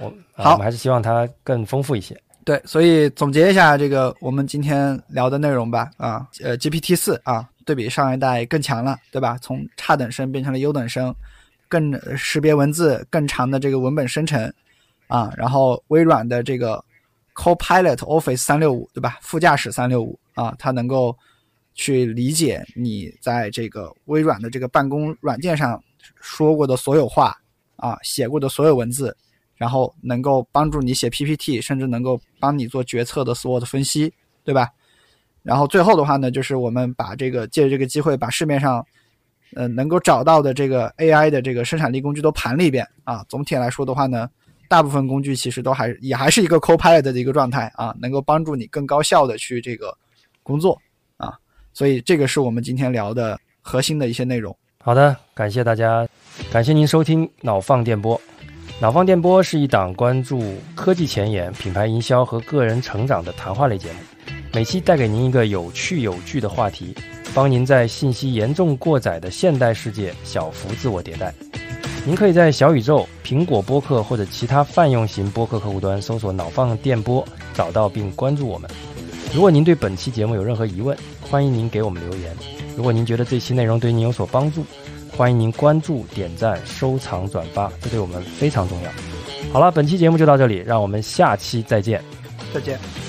[0.00, 2.20] 我好，我们还是希望它更丰富一些。
[2.44, 7.48] 对，所以总结一下这个我们今天聊的内容吧啊，呃，GPT 四啊。
[7.68, 9.36] 对比上一代更强了，对吧？
[9.42, 11.14] 从差等生变成了优等生，
[11.68, 14.50] 更识别文字更长的这个文本生成
[15.06, 16.82] 啊，然后微软的这个
[17.34, 19.18] Copilot Office 三六五，对吧？
[19.20, 21.14] 副驾驶三六五啊，它能够
[21.74, 25.78] 去理解你在这个微软的这个办公软件上
[26.22, 27.36] 说过的所有话
[27.76, 29.14] 啊，写过的所有文字，
[29.56, 34.10] 然后能够帮助你写 PPT，甚至能够帮你做决策的所有的分析，
[34.42, 34.70] 对吧？
[35.48, 38.84] 然后最后的话呢，就是我们把这个借着这个机会，把市面上，
[39.54, 43.24] 呃，能够找到的这个 AI 的这个生产力工具都盘了一遍啊。
[43.30, 44.28] 总体来说的话呢，
[44.68, 49.96] 大部分工具其实都还也还是一个 Copilot 的一个状态啊，能够帮助你更高效的去这个
[50.42, 50.78] 工作
[51.16, 51.32] 啊。
[51.72, 54.54] 所以这个是我们今天聊的核心的一些内容。
[54.84, 56.06] 好的，感谢大家，
[56.52, 58.20] 感谢您收听脑放电波。
[58.82, 63.98] 脑放电波是一档关注科技前沿、品牌营销和个人成长的谈话类节目。
[64.52, 66.94] 每期带给您一个有趣有据的话题，
[67.34, 71.32] 帮您在信息严重过载的现代世界小幅自我迭代。
[72.06, 78.70] 您可以在小宇宙、苹果播客或者其他泛用型播客客户端搜索“脑放电波”，找到并关注我们。
[79.34, 82.34] 如果您对本期节目有任何疑问，欢迎您给我们留言。
[82.76, 84.64] 如果您觉得这期内容对您有所帮助，
[85.14, 88.90] 欢迎您关注、点赞、收藏、转发，这对我们非常重要。
[89.52, 92.02] 好了，本期节目就到这里，让我们下期再见。
[92.54, 93.07] 再见。